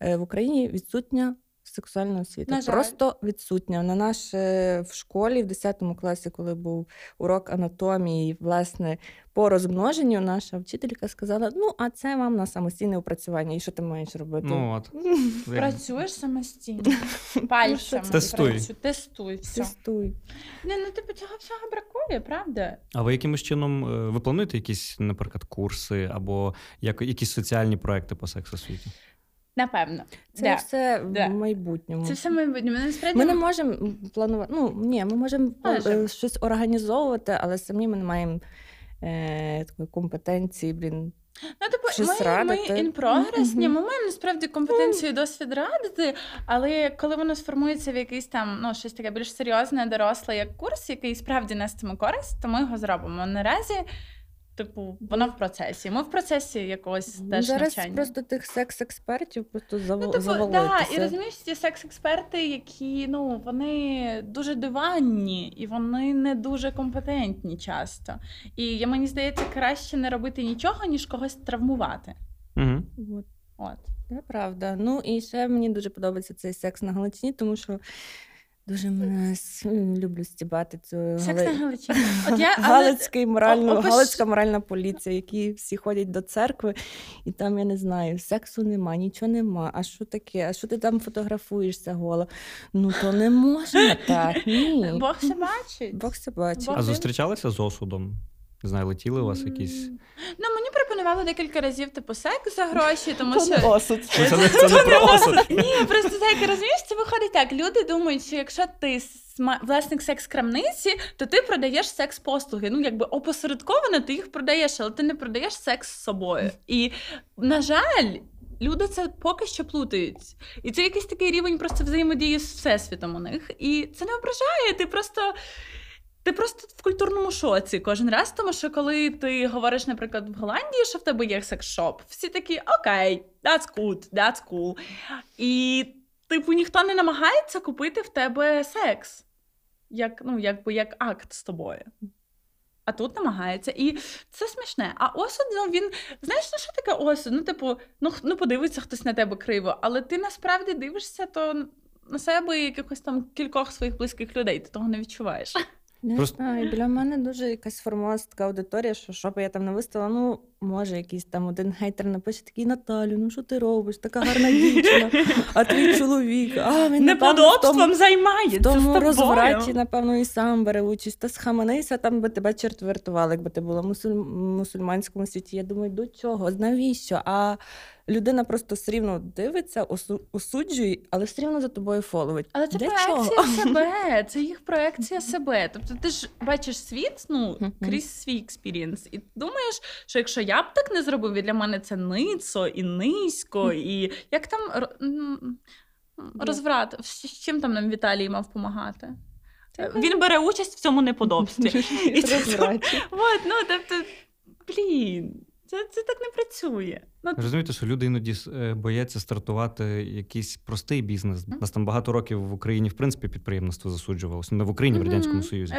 е, 0.01 0.17
в 0.17 0.23
Україні 0.23 0.69
відсутня 0.69 1.37
сексуальна 1.71 2.21
освіта. 2.21 2.55
На 2.55 2.61
жаль. 2.61 2.73
Просто 2.73 3.17
відсутня. 3.23 3.83
На 3.83 3.95
наш 3.95 4.35
в 4.35 4.91
школі, 4.93 5.43
в 5.43 5.47
10 5.47 5.83
класі, 6.01 6.31
коли 6.31 6.55
був 6.55 6.87
урок 7.19 7.51
анатомії, 7.51 8.37
власне, 8.41 8.99
по 9.33 9.49
розмноженню, 9.49 10.21
наша 10.21 10.59
вчителька 10.59 11.09
сказала: 11.09 11.51
ну, 11.57 11.71
а 11.79 11.91
це 11.91 12.17
вам 12.17 12.37
на 12.37 12.47
самостійне 12.47 12.97
опрацювання. 12.97 13.57
І 13.57 13.61
що 13.61 13.73
ти 13.73 13.83
маєш 13.83 14.17
робити? 14.17 14.47
Ну 14.51 14.73
от. 14.73 14.91
Працюєш 15.47 16.15
самостійно. 16.15 16.93
Пальцями. 17.49 18.09
Тестуй. 18.11 18.53
працю- 18.53 18.75
Тестуй. 18.75 19.37
Все. 19.37 19.61
Тестуй. 19.61 20.15
Не, 20.65 20.77
ну 20.79 20.91
типу 20.91 21.13
цього 21.13 21.37
всього 21.39 21.61
бракує, 21.73 22.21
правда? 22.21 22.77
А 22.95 23.03
ви 23.03 23.13
якимось 23.13 23.43
чином 23.43 23.85
е, 23.85 24.11
ви 24.11 24.21
плануєте 24.21 24.57
якісь, 24.57 24.97
наприклад, 25.01 25.45
курси 25.45 26.11
або 26.13 26.55
якісь 26.81 27.31
соціальні 27.31 27.77
проекти 27.77 28.15
по 28.15 28.27
сексосвіті? 28.27 28.91
Напевно. 29.57 30.03
Це 30.35 30.43
Да. 30.43 30.55
все 30.55 31.03
Да. 31.07 31.27
в 31.27 31.31
майбутньому. 31.31 32.07
Це 32.07 32.13
все 32.13 32.31
майбутнє. 32.31 32.71
Ми 32.71 32.79
насправді 32.79 33.19
Ми 33.19 33.25
не 33.25 33.35
можемо 33.35 33.75
планувати. 34.15 34.53
Ну 34.57 34.73
ні, 34.77 35.05
ми 35.05 35.17
можемо 35.17 35.51
Можемо. 35.65 36.05
е, 36.05 36.09
щось 36.09 36.39
організовувати, 36.41 37.39
але 37.41 37.59
самі 37.59 37.89
ми 37.89 37.97
не 37.97 38.05
маємо 38.05 38.41
е, 39.03 39.65
такої 39.65 39.89
компетенції, 39.89 40.73
блін. 40.73 41.13
Ну, 41.61 41.69
типу, 41.69 41.89
ми, 41.99 42.15
ми 42.19 42.25
радити. 42.25 42.73
ні, 43.55 43.69
Мгм. 43.69 43.75
ми 43.75 43.81
маємо 43.81 44.07
насправді 44.07 44.47
компетенцію 44.47 45.11
і 45.11 45.13
досвід 45.13 45.53
радити, 45.55 46.15
але 46.47 46.91
коли 46.91 47.17
воно 47.17 47.35
сформується 47.35 47.93
в 47.93 47.97
якийсь 47.97 48.27
там 48.27 48.59
ну, 48.63 48.75
щось 48.75 48.93
таке 48.93 49.11
більш 49.11 49.35
серйозне, 49.37 49.87
доросле, 49.87 50.37
як 50.37 50.57
курс, 50.57 50.91
який 50.91 51.15
справді 51.15 51.55
нестиме 51.55 51.97
користь, 51.97 52.43
то 52.43 52.49
ми 52.49 52.61
його 52.61 52.79
зробимо. 52.79 53.27
Наразі, 53.27 53.75
типу, 54.65 54.99
воно 55.01 55.27
в 55.27 55.37
процесі. 55.37 55.91
Ми 55.91 56.03
в 56.03 56.11
процесі 56.11 56.61
якогось 56.61 57.07
теж 57.31 57.47
Зараз 57.47 57.63
навчання. 57.77 57.95
просто 57.95 58.23
тих 58.23 58.47
секс-експертів 58.47 59.45
просто 59.45 59.79
заво- 59.79 60.01
Ну, 60.07 60.11
типу, 60.11 60.53
да, 60.53 60.81
і 60.95 60.99
розумієш, 60.99 61.35
ці 61.35 61.55
секс-експерти, 61.55 62.47
які 62.47 63.07
ну 63.09 63.43
вони 63.45 64.23
дуже 64.25 64.55
диванні 64.55 65.49
і 65.49 65.67
вони 65.67 66.15
не 66.15 66.35
дуже 66.35 66.73
компетентні 66.73 67.59
часто. 67.59 68.15
І 68.57 68.87
мені 68.87 69.07
здається, 69.07 69.45
краще 69.55 69.97
не 69.97 70.11
робити 70.11 70.43
нічого, 70.43 70.85
ніж 70.85 71.07
когось 71.07 71.35
травмувати. 71.35 72.15
Угу. 72.57 72.83
От. 73.19 73.25
От. 73.59 73.79
Це 74.09 74.23
правда. 74.27 74.77
Ну 74.79 75.01
і 75.05 75.21
ще 75.21 75.49
мені 75.49 75.69
дуже 75.69 75.91
подобається 75.91 76.35
цей 76.35 76.53
секс 76.53 76.83
на 76.83 76.93
Галичині, 76.93 77.33
тому 77.33 77.57
що 77.57 77.81
Дуже 78.71 78.91
мене 78.91 79.37
люблю 79.99 80.25
стібати 80.25 80.79
цю 80.79 80.97
Секс 81.19 81.43
Гали- 81.43 81.75
От 81.75 81.89
я, 82.41 82.55
але- 82.59 82.67
Галицький 82.67 83.27
морально, 83.27 83.73
опиш- 83.77 83.83
Галицька 83.91 84.25
моральна 84.25 84.61
поліція, 84.61 85.15
які 85.15 85.53
всі 85.53 85.77
ходять 85.77 86.11
до 86.11 86.21
церкви, 86.21 86.75
і 87.25 87.33
там 87.33 87.59
я 87.59 87.65
не 87.65 87.77
знаю, 87.77 88.19
сексу 88.19 88.63
нема, 88.63 88.97
нічого 88.97 89.33
нема. 89.33 89.71
А 89.75 89.83
що 89.83 90.05
таке? 90.05 90.49
А 90.49 90.53
що 90.53 90.67
ти 90.67 90.79
там 90.79 91.01
фотографуєшся 91.01 91.95
голо? 91.95 92.29
Ну 92.73 92.93
то 93.01 93.13
не 93.13 93.31
можна 93.31 93.95
так. 94.07 94.47
Ні. 94.47 94.93
Бог 95.01 95.17
все 95.19 95.35
бачить. 95.35 95.95
Бог 95.97 96.17
це 96.17 96.31
бачить. 96.31 96.69
А 96.75 96.83
зустрічалися 96.83 97.51
з 97.51 97.61
осудом? 97.61 98.17
Не 98.63 98.69
знаю, 98.69 98.87
летіли 98.87 99.21
у 99.21 99.27
вас 99.27 99.41
якісь. 99.41 99.89
Ну, 100.39 100.55
мені 100.55 100.69
пропонували 100.73 101.25
декілька 101.25 101.61
разів 101.61 101.91
типу 101.91 102.15
секс 102.15 102.57
за 102.57 102.65
гроші, 102.65 103.15
тому 103.19 103.35
То 103.35 103.47
не 103.47 103.59
що. 103.59 103.71
осуд. 103.71 104.05
Це 104.05 104.37
не, 104.37 104.49
це 104.49 104.69
не 104.69 104.83
про 104.83 105.05
осуд. 105.05 105.35
Ні, 105.51 105.75
просто 105.89 106.19
так 106.19 106.37
розумієш, 106.49 106.85
це 106.89 106.95
виходить 106.95 107.33
так. 107.33 107.53
Люди 107.53 107.85
думають, 107.85 108.27
що 108.27 108.37
якщо 108.37 108.65
ти 108.81 109.03
власник 109.63 110.03
секс-крамниці, 110.03 111.01
то 111.17 111.27
ти 111.27 111.43
продаєш 111.43 111.87
секс-послуги. 111.87 112.71
Ну, 112.71 112.81
якби 112.81 113.07
опосередковано 113.07 114.01
ти 114.01 114.13
їх 114.13 114.33
продаєш, 114.33 114.81
але 114.81 114.91
ти 114.91 115.03
не 115.03 115.15
продаєш 115.15 115.55
секс 115.55 115.89
з 115.89 116.03
собою. 116.03 116.51
І, 116.67 116.93
на 117.37 117.63
жаль. 117.63 118.15
Люди 118.63 118.89
це 118.89 119.09
поки 119.23 119.47
що 119.47 119.65
плутають. 119.65 120.17
І 120.63 120.71
це 120.71 120.83
якийсь 120.83 121.07
такий 121.07 121.31
рівень 121.31 121.59
просто 121.59 121.85
взаємодії 121.85 122.39
з 122.39 122.53
всесвітом 122.55 123.15
у 123.15 123.19
них. 123.19 123.51
І 123.59 123.89
це 123.99 124.05
не 124.05 124.15
ображає. 124.15 124.73
Ти 124.79 124.87
просто. 124.87 125.35
Ти 126.31 126.37
просто 126.37 126.69
в 126.77 126.83
культурному 126.83 127.31
шоці 127.31 127.79
кожен 127.81 128.11
раз, 128.11 128.33
тому 128.33 128.53
що 128.53 128.71
коли 128.71 129.11
ти 129.11 129.47
говориш, 129.47 129.87
наприклад, 129.87 130.29
в 130.29 130.35
Голландії, 130.35 130.85
що 130.85 130.99
в 130.99 131.05
тебе 131.05 131.25
є 131.25 131.41
секс-шоп, 131.41 132.01
всі 132.09 132.29
такі 132.29 132.61
окей, 132.79 133.25
that's 133.45 133.75
good, 133.77 134.13
that's 134.13 134.43
cool. 134.51 134.77
І, 135.39 135.87
типу, 136.29 136.53
ніхто 136.53 136.83
не 136.83 136.95
намагається 136.95 137.61
купити 137.61 138.01
в 138.01 138.09
тебе 138.09 138.65
секс, 138.65 139.25
як, 139.91 140.23
ну, 140.25 140.39
якби 140.39 140.75
як 140.75 140.97
акт 140.99 141.33
з 141.33 141.43
тобою. 141.43 141.85
А 142.85 142.93
тут 142.93 143.17
намагається. 143.17 143.73
І 143.77 143.99
це 144.31 144.49
смішне. 144.49 144.95
А 144.97 145.07
осуд, 145.07 145.47
ну 145.53 145.65
він. 145.73 145.91
Знаєш, 146.23 146.51
ну 146.53 146.59
що 146.59 146.73
таке 146.73 146.93
осуд? 146.93 147.33
Ну, 147.33 147.43
типу, 147.43 147.77
ну, 148.01 148.13
ну 148.23 148.37
подивиться 148.37 148.81
хтось 148.81 149.05
на 149.05 149.13
тебе 149.13 149.37
криво, 149.37 149.79
але 149.83 150.03
ти 150.03 150.19
насправді 150.19 150.75
дивишся 150.75 151.27
то 151.27 151.67
на 152.09 152.19
себе 152.19 152.61
і 152.61 152.65
якихось 152.65 153.01
там 153.01 153.25
кількох 153.35 153.73
своїх 153.73 153.97
близьких 153.97 154.37
людей. 154.37 154.61
Ти 154.61 154.71
того 154.71 154.89
не 154.89 154.99
відчуваєш. 154.99 155.55
Не 156.03 156.17
Просто- 156.17 156.37
знаю, 156.37 156.71
біля 156.71 156.89
мене 156.89 157.19
дуже 157.19 157.51
якась 157.51 157.79
формувалася 157.79 158.27
така 158.29 158.47
аудиторія, 158.47 158.95
що 158.95 159.13
що 159.13 159.31
би 159.31 159.43
я 159.43 159.49
там 159.49 159.65
не 159.65 159.73
виставила, 159.73 160.11
ну, 160.21 160.39
може, 160.61 160.97
якийсь 160.97 161.25
там 161.25 161.47
один 161.47 161.75
гейтер 161.79 162.07
напише 162.07 162.45
такий 162.45 162.67
Наталю, 162.67 163.19
ну 163.19 163.31
що 163.31 163.43
ти 163.43 163.59
робиш? 163.59 163.99
Така 163.99 164.21
гарна 164.21 164.51
дівчина, 164.53 165.11
а 165.55 165.65
твій 165.65 165.99
чоловік, 165.99 166.57
а 166.57 166.89
він 166.89 167.05
тому, 167.63 167.95
займається. 167.95 168.59
в 168.59 168.63
тому 168.63 169.01
розвраті, 169.01 169.73
напевно, 169.73 170.17
і 170.17 170.25
сам 170.25 170.65
бере 170.65 170.83
участь. 170.83 171.19
Та 171.21 171.29
схаменися, 171.29 171.97
там 171.97 172.21
би 172.21 172.29
тебе 172.29 172.55
черт 172.55 172.83
врятували, 172.83 173.35
якби 173.35 173.51
ти 173.51 173.61
була 173.61 173.81
в 173.81 173.87
мусуль... 173.87 174.15
мусульманському 174.35 175.27
світі. 175.27 175.57
Я 175.57 175.63
думаю, 175.63 175.91
до 175.91 176.07
чого? 176.07 176.51
Навіщо? 176.51 177.21
А 177.25 177.57
людина 178.11 178.45
просто 178.45 178.75
все 178.75 178.93
рівно 178.93 179.19
дивиться, 179.19 179.87
осуджує, 180.33 180.99
але 181.11 181.25
все 181.25 181.43
рівно 181.43 181.61
за 181.61 181.69
тобою 181.69 182.03
фоловить. 182.03 182.47
Але 182.53 182.67
це 182.67 182.79
Для 182.79 182.87
проекція 182.87 183.17
чого? 183.17 183.47
себе, 183.47 184.25
це 184.29 184.41
їх 184.41 184.65
проекція 184.65 185.21
себе. 185.21 185.71
Тобто 185.73 185.95
ти 186.03 186.09
ж 186.09 186.31
бачиш 186.41 186.79
світ 186.79 187.27
ну, 187.29 187.73
крізь 187.83 188.23
свій 188.23 188.39
experience, 188.39 189.09
і 189.13 189.21
думаєш, 189.35 189.81
що 190.07 190.19
якщо 190.19 190.41
я 190.41 190.63
б 190.63 190.67
так 190.75 190.91
не 190.95 191.03
зробив, 191.03 191.35
і 191.35 191.43
для 191.43 191.55
мене 191.55 191.81
це 191.81 191.97
ницо 191.97 192.67
і 192.67 192.83
низько, 192.83 193.73
і 193.73 194.13
як 194.31 194.47
там 194.47 194.61
розврат, 196.41 196.97
з 197.03 197.41
чим 197.41 197.61
там 197.61 197.73
нам 197.73 197.91
Віталій 197.91 198.29
мав 198.29 198.47
допомагати? 198.47 199.09
Він 199.97 200.19
бере 200.19 200.39
участь 200.39 200.77
в 200.77 200.81
цьому 200.81 201.03
неподобстві. 201.13 201.85
І 202.15 202.23
це- 202.23 202.79
ну 203.47 203.55
тобто, 203.69 203.95
блін, 204.69 205.47
це, 205.71 205.87
це 205.91 206.03
так 206.03 206.21
не 206.21 206.27
працює. 206.35 207.01
Ну, 207.23 207.33
Розумієте, 207.37 207.73
що 207.73 207.87
люди 207.87 208.07
іноді 208.07 208.35
е, 208.55 208.75
бояться 208.75 209.21
стартувати 209.21 209.85
якийсь 210.05 210.57
простий 210.57 211.03
бізнес. 211.03 211.47
У 211.49 211.61
нас 211.61 211.71
там 211.71 211.87
багато 211.87 212.13
років 212.13 212.43
в 212.49 212.53
Україні, 212.53 212.89
в 212.89 212.93
принципі, 212.93 213.29
підприємництво 213.29 213.91
засуджувалося. 213.91 214.55
Не 214.55 214.65
в 214.65 214.71
Україні, 214.71 214.99
в. 214.99 215.03
Радянському 215.03 215.43
Союзі. 215.43 215.75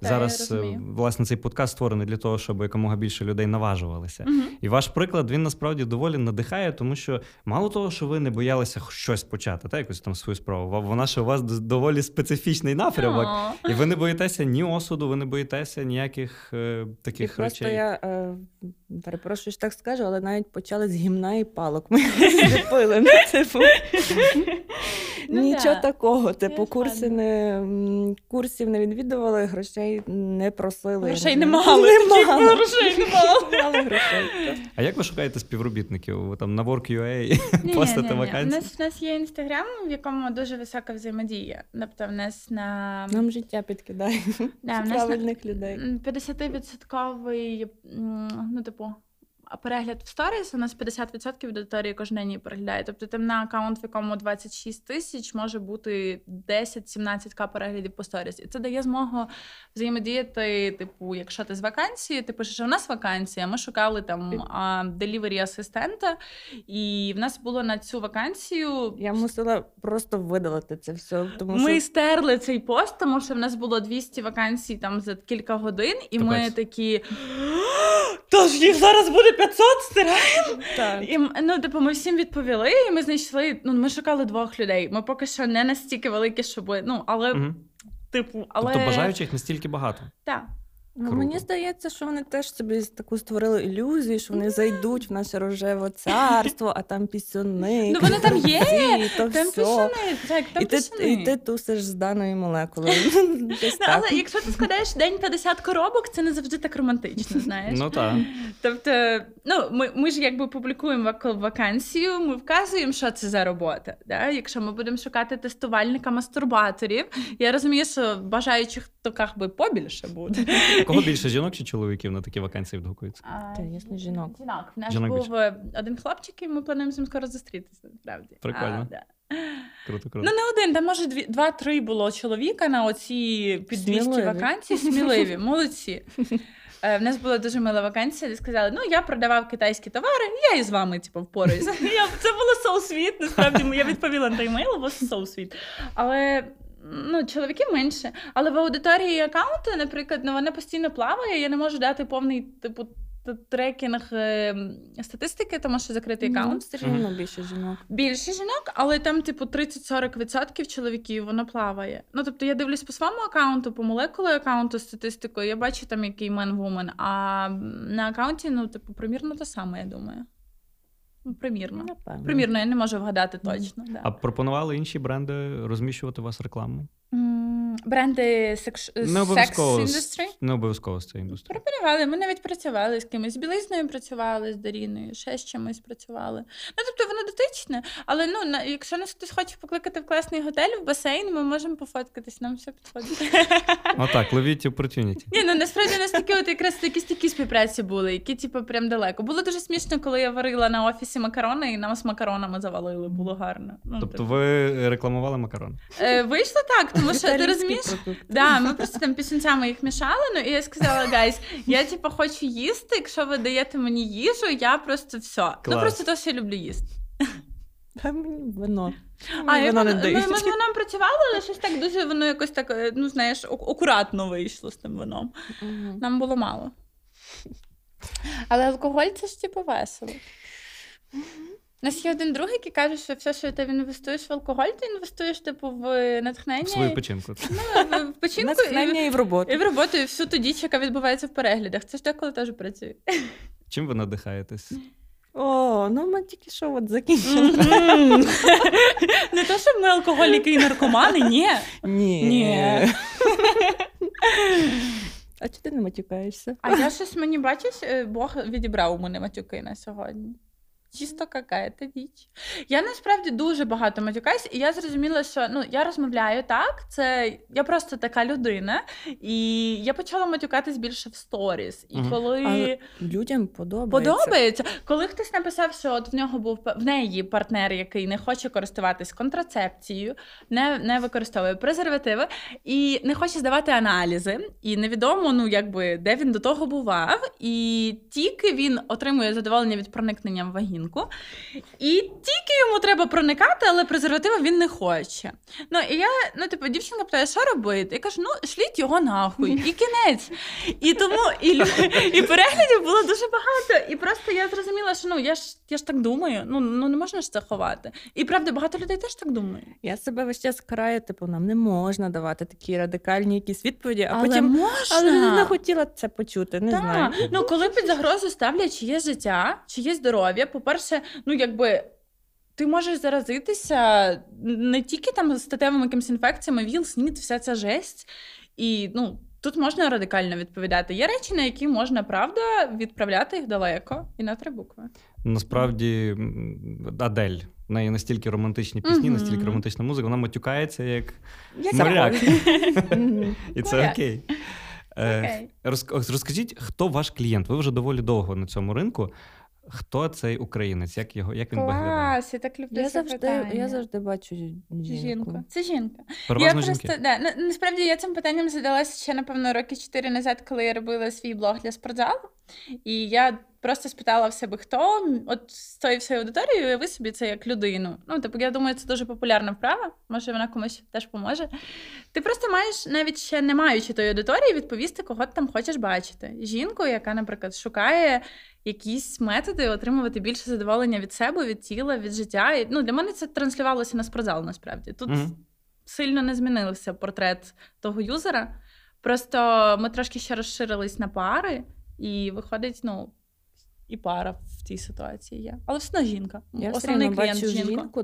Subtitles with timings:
[0.00, 4.24] Та, Зараз, я е, власне, цей подкаст створений для того, щоб якомога більше людей наважувалися.
[4.28, 4.42] Мгм.
[4.60, 8.80] І ваш приклад він насправді доволі надихає, тому що мало того, що ви не боялися
[8.88, 10.82] щось почати, та якусь там свою справу.
[10.82, 13.68] Вона ж у вас доволі специфічний напрямок, О.
[13.70, 17.76] і ви не боїтеся ні осуду, ви не боїтеся ніяких е, І таких просто речей.
[17.76, 18.34] я е,
[19.30, 21.86] перепрошую, що так скажу, але навіть почали з гімна і палок.
[21.90, 21.98] Ми
[22.48, 23.04] зліпили.
[23.32, 23.58] Типу,
[25.32, 25.80] Ну, нічого да.
[25.80, 26.32] такого.
[26.32, 27.62] Типу, курси не
[28.28, 31.08] курсів не відвідували, грошей не просили.
[31.08, 31.88] Грошей не мали.
[31.98, 32.46] Не мали.
[32.54, 33.62] Грошей не мали.
[33.62, 34.62] Мали грошей.
[34.76, 36.20] А як ви шукаєте співробітників?
[36.22, 37.40] Ви там на Work.ua
[37.74, 38.14] постите ні.
[38.14, 38.44] У вакансії?
[38.60, 41.64] нас, у нас є інстаграм, в якому дуже висока взаємодія.
[41.72, 44.20] Тобто, в нас на Нам життя підкидає
[44.62, 45.74] Да, в правильних людей.
[45.74, 47.66] м, 50-відсотковий,
[48.52, 48.92] ну, типу,
[49.56, 52.84] перегляд в сторіс, у нас 50% аудиторії кожен день її переглядає.
[52.84, 58.40] Тобто там на аккаунт, в якому 26 тисяч, може бути 10-17к переглядів по сторіс.
[58.40, 59.26] І це дає змогу
[59.76, 64.42] взаємодіяти, типу, якщо ти з вакансії, ти пишеш, що в нас вакансія, ми шукали там
[64.96, 66.16] делівері асистента,
[66.66, 68.96] і в нас було на цю вакансію.
[68.98, 73.38] Я мусила просто видалити це все, тому Ми що стерли цей пост, тому що в
[73.38, 76.54] нас було 200 вакансій там за кілька годин, і ми Капець.
[76.54, 77.04] такі.
[78.30, 80.62] Тож їх зараз буде 500, стираємо.
[80.76, 81.08] так.
[81.08, 83.60] І ну, типу, ми всім відповіли, і ми знайшли.
[83.64, 84.88] Ну, ми шукали двох людей.
[84.92, 86.76] Ми поки що не настільки великі, щоб.
[86.84, 87.56] Ну, але, Мгм.
[88.10, 88.72] типу, але.
[88.72, 90.02] Тобто бажаючих настільки багато.
[90.24, 90.44] Так.
[90.96, 91.16] Ну, Круто.
[91.16, 95.90] мені здається, що вони теж собі таку створили ілюзію, що вони зайдуть в наше рожеве
[95.90, 97.90] царство, а там пісюни.
[97.94, 98.60] Ну, вони там є,
[99.16, 99.60] то Там все.
[99.60, 100.78] пісюни, так, там І ти,
[101.10, 102.94] і ти тусиш з даною молекулою.
[103.60, 103.88] Десь Ну, так.
[103.88, 107.78] але якщо ти складаєш день 50 коробок, це не завжди так романтично, знаєш.
[107.78, 108.14] Ну так.
[108.62, 108.90] Тобто,
[109.44, 113.96] ну ми, ми ж якби публікуємо вакансію, ми вказуємо, що це за робота.
[114.06, 114.28] Да?
[114.28, 117.04] Якщо ми будемо шукати тестувальника мастурбаторів,
[117.38, 120.46] я розумію, що бажаючих то как би побільше буде.
[120.86, 123.22] Кого більше жінок чи чоловіків на такі вакансії відгукуються?
[123.26, 124.36] А, Та, ясно, жінок.
[124.38, 124.72] Жінок.
[124.76, 127.88] В нас Жінок був е, один хлопчик, і ми плануємо з ним скоро зустрітися.
[127.92, 128.36] Насправді.
[128.40, 128.86] Прикольно.
[128.90, 129.02] А, да.
[129.86, 130.30] Круто, круто.
[130.30, 134.26] Ну, не один, там може дві, два-три було чоловіка на оці під 200 Сміливі.
[134.26, 134.76] вакансій.
[134.76, 136.04] Сміливі, молодці.
[136.82, 140.58] Е, В нас була дуже мила вакансія, де сказали: ну я продавав китайські товари, я
[140.58, 141.70] і з вами типу, впораюся.
[141.82, 145.54] Я, це було sweet, насправді я відповіла на той мейл, so sweet.
[145.94, 146.44] Але
[146.84, 148.12] ну, чоловіків менше.
[148.34, 152.88] Але в аудиторії аккаунту, наприклад, ну, вона постійно плаває, я не можу дати повний, типу,
[153.48, 154.54] трекінг е,
[155.02, 156.62] статистики, тому що закритий аккаунт.
[156.62, 157.78] Все рівно більше жінок.
[157.88, 162.02] Більше жінок, але там, типу, 30-40% чоловіків воно плаває.
[162.12, 166.30] Ну, тобто, я дивлюсь по своєму аккаунту, по молекулі аккаунту статистикою, я бачу там, який
[166.30, 167.48] мен-вумен, а
[167.88, 170.24] на аккаунті, ну, типу, примірно те саме, я думаю.
[171.24, 171.84] Ну, Примірно.
[171.84, 172.24] Напевно.
[172.24, 173.84] Примірно, я не можу вгадати точно.
[173.88, 174.00] Да.
[174.02, 176.88] А пропонували інші бренди розміщувати у вас рекламу?
[177.84, 180.24] Бренди секс Не обов'язково з- індустрі.
[180.40, 181.60] Не обов'язково з цієї індустрії.
[181.60, 182.06] Пропонували.
[182.06, 183.34] Ми навіть працювали з кимось.
[183.34, 186.44] З білизною працювали, з Даріною, ще з чимось працювали.
[186.78, 190.80] Ну, тобто воно дотичне, але ну, на, якщо нас хтось хоче покликати в класний готель,
[190.82, 193.34] в басейн, ми можемо пофоткатись, нам все підходить.
[193.98, 195.24] Отак, ловіть opportunity.
[195.32, 198.88] Ні, ну насправді у нас такі от якраз якісь такі співпраці були, які, типу, прям
[198.88, 199.22] далеко.
[199.22, 203.08] Було дуже смішно, коли я варила на офісі макарони, і нам з макаронами завалили.
[203.08, 203.76] Було гарно.
[203.84, 204.28] Ну, Тобто типу.
[204.28, 205.78] ви рекламували макарон?
[206.00, 207.84] Е, Вийшло так, тому що ти розумієш.
[208.28, 210.22] Да, ми просто там пісюнцями їх мішали.
[210.34, 212.96] Ну і я сказала, guys, я типу хочу їсти.
[212.96, 215.54] Якщо ви даєте мені їжу, я просто все.
[215.66, 216.86] Ну просто то, що я люблю їсти.
[218.02, 218.92] Та мені вино.
[219.40, 220.28] А Мені я не ми, дають.
[220.30, 224.28] ми з вином працювали, але щось так дуже воно якось так, е, ну знаєш, акуратно
[224.28, 225.32] вийшло з тим вином.
[225.62, 225.98] Мгм.
[225.98, 226.70] Нам було мало.
[228.48, 230.12] Але алкоголь це ж типу весело.
[231.82, 234.86] У нас є один друг, який каже, що все, що ти інвестуєш в алкоголь, ти
[234.86, 237.34] інвестуєш типу в натхнення, В свою печінку.
[237.50, 237.56] ну,
[238.10, 239.52] в- печінку і, Натхнення і в роботу.
[239.52, 241.84] і в роботу, і всю ту діч, яка відбувається в переглядах.
[241.84, 242.94] Це ж деколи теж працює.
[243.68, 244.72] Чим ви надихаєтесь?
[245.34, 247.52] О, ну ми тільки що от закінчили.
[249.32, 251.48] Не то, щоб ми алкоголіки і наркомани, ні.
[251.84, 252.22] Ні.
[252.22, 252.88] Ні.
[255.40, 256.56] А чи ти не матюкаєшся?
[256.62, 260.34] А я щось мені бачиш, е, Бог відібрав у мене матюки на сьогодні.
[260.98, 262.28] Чисто какая-то діч.
[262.68, 266.84] Я насправді дуже багато матюкаюсь, і я зрозуміла, що ну я розмовляю так.
[266.88, 268.82] Це я просто така людина,
[269.20, 271.86] і я почала матюкатись більше в сторіс.
[271.88, 272.10] І Мгм.
[272.10, 274.12] коли Але людям подобається.
[274.14, 278.48] Подобається, коли хтось написав, що от в нього був в неї партнер, який не хоче
[278.48, 280.14] користуватись контрацепцією,
[280.50, 282.26] не, не використовує презервативи
[282.64, 287.94] і не хоче здавати аналізи, і невідомо, ну якби де він до того бував, і
[288.10, 291.06] тільки він отримує задоволення від проникнення в вагінку,
[291.78, 295.32] і тільки йому треба проникати, але презерватива він не хоче.
[295.70, 297.88] Ну і я, ну типу, дівчинка питає, що робити?
[297.94, 300.30] Я кажу, ну шліть його нахуй, і кінець.
[300.80, 301.48] І тому і,
[302.12, 303.92] і переглядів було дуже багато.
[303.92, 306.42] І просто я зрозуміла, що ну я ж я ж так думаю.
[306.46, 307.92] Ну ну не можна ж це ховати.
[308.14, 309.68] І правда, багато людей теж так думають.
[309.82, 314.14] Я себе весь час караю, типу, нам не можна давати такі радикальні якісь відповіді, а
[314.14, 314.44] Але потім.
[314.44, 314.96] можна.
[314.96, 316.80] Але не хотіла це почути, не Так.
[316.80, 317.12] знаю.
[317.32, 321.82] Ну, коли під загрозу ставлять чиє життя, чиє здоров'я, по-перше, ну якби.
[322.54, 328.08] Ти можеш заразитися не тільки там статевими якимись інфекціями, ВІЛ, СНІД, вся ця жесть.
[328.56, 330.94] І ну, тут можна радикально відповідати.
[330.94, 332.40] Є речі, на які можна, правда,
[332.76, 334.82] відправляти їх далеко і на три букви.
[335.24, 336.16] Насправді
[336.98, 337.38] Адель.
[337.68, 339.12] В неї настільки романтичні пісні, Мгм.
[339.12, 341.14] настільки романтична музика, вона матюкається як
[341.58, 342.14] Як моряк.
[343.54, 344.22] І це окей.
[344.98, 345.48] Е,
[345.92, 347.48] Розкажіть, хто ваш клієнт?
[347.48, 349.12] Ви вже доволі довго на цьому ринку.
[349.72, 350.96] Хто цей українець?
[350.96, 352.14] Як його як він виглядає?
[352.14, 353.50] Клас, я так люблю Я це завжди, питання.
[353.52, 354.64] я завжди бачу жінку.
[354.84, 355.44] Жінку.
[355.48, 356.02] Це жінка.
[356.28, 356.86] Переважно я жінки.
[356.86, 360.72] просто да, на, насправді я цим питанням задалася ще, напевно, роки чотири назад, коли я
[360.72, 362.20] робила свій блог для спортзалу.
[362.84, 367.28] І я просто спитала в себе, хто от з цією всією аудиторією, уяви собі це
[367.28, 367.96] як людину.
[368.06, 369.90] Ну, типу, я думаю, це дуже популярна вправа.
[370.08, 371.48] Може, вона комусь теж поможе.
[372.12, 376.36] Ти просто маєш, навіть ще не маючи тої аудиторії, відповісти, кого ти там хочеш бачити.
[376.40, 378.20] Жінку, яка, наприклад, шукає
[378.64, 382.52] якісь методи отримувати більше задоволення від себе, від тіла, від життя.
[382.52, 384.92] І, ну, для мене це транслювалося на спортзал, насправді.
[384.92, 385.36] Тут Мгм.
[385.84, 388.54] сильно не змінився портрет того юзера.
[389.00, 391.64] Просто ми трошки ще розширились на пари,
[391.98, 393.12] і виходить, ну,
[393.90, 395.58] і пара в цій ситуації є.
[395.66, 396.42] Але все одно жінка.
[396.52, 397.68] Я Основний одно клієнт бачу жінка.
[397.82, 398.02] жінку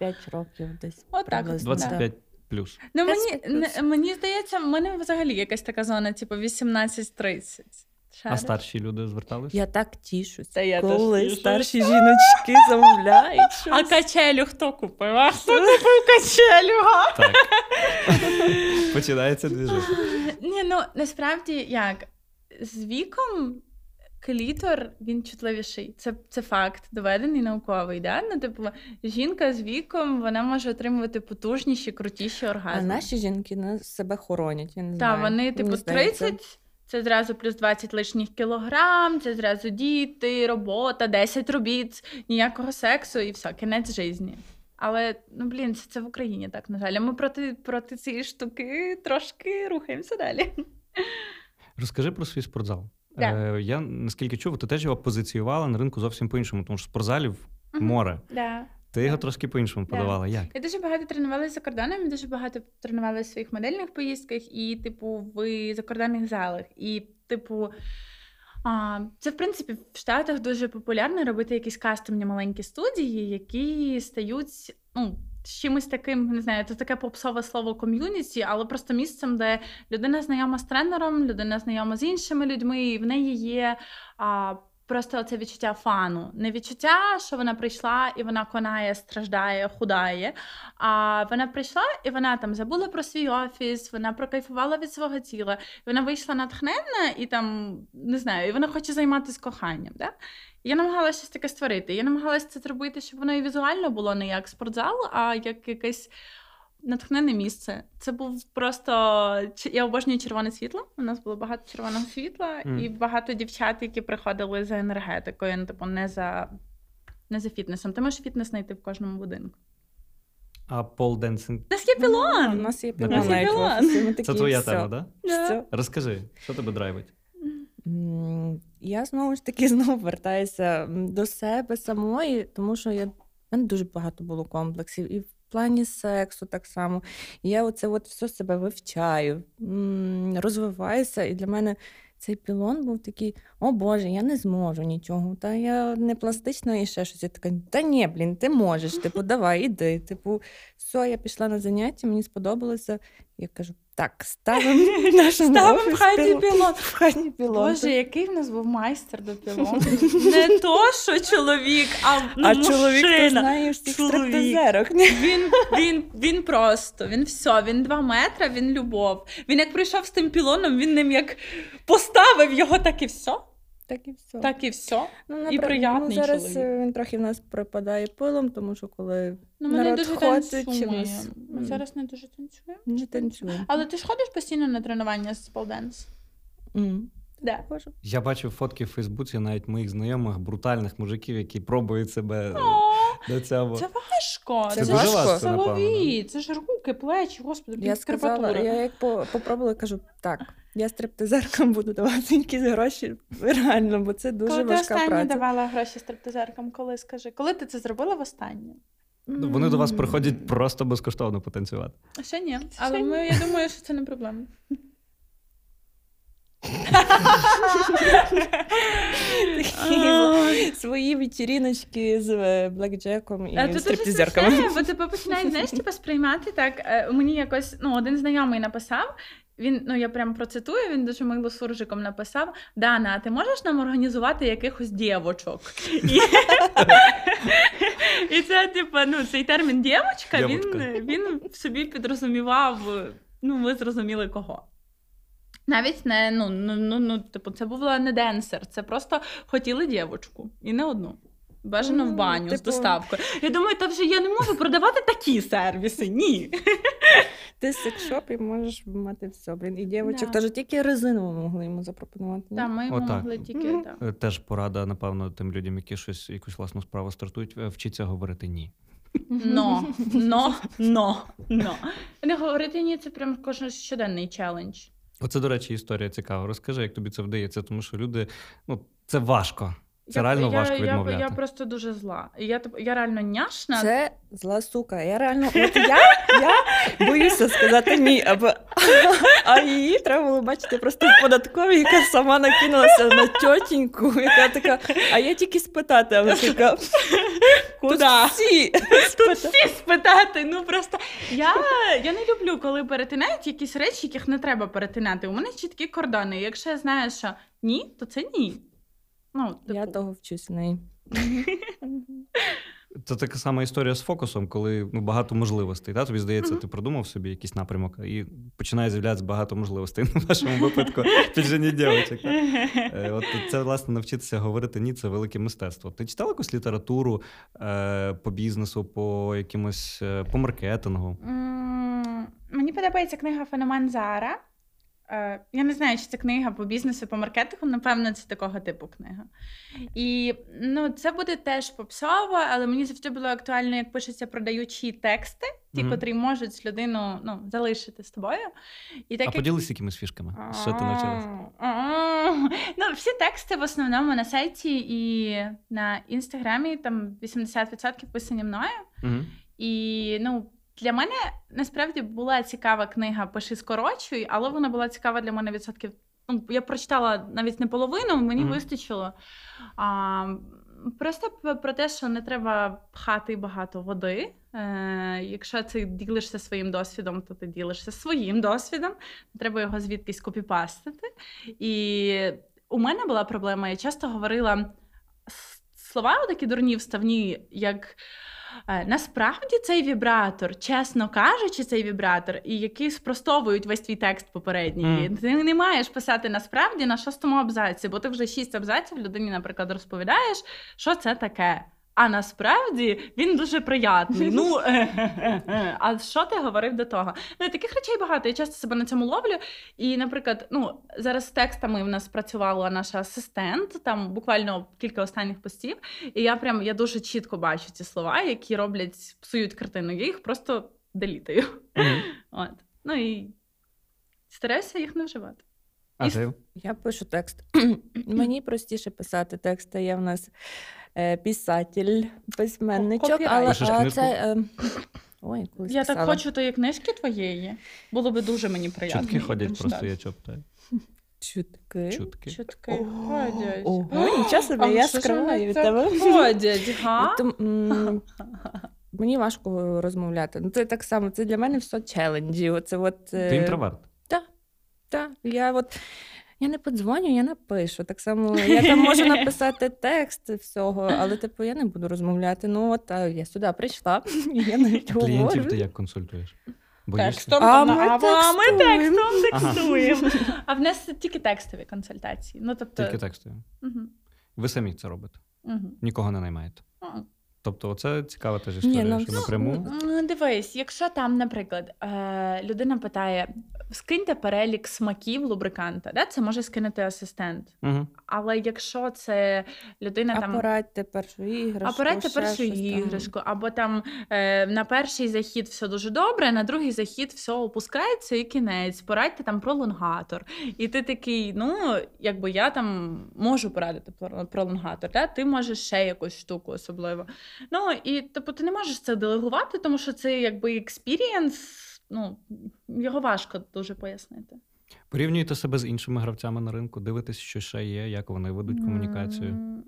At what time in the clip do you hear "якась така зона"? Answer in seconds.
5.34-6.12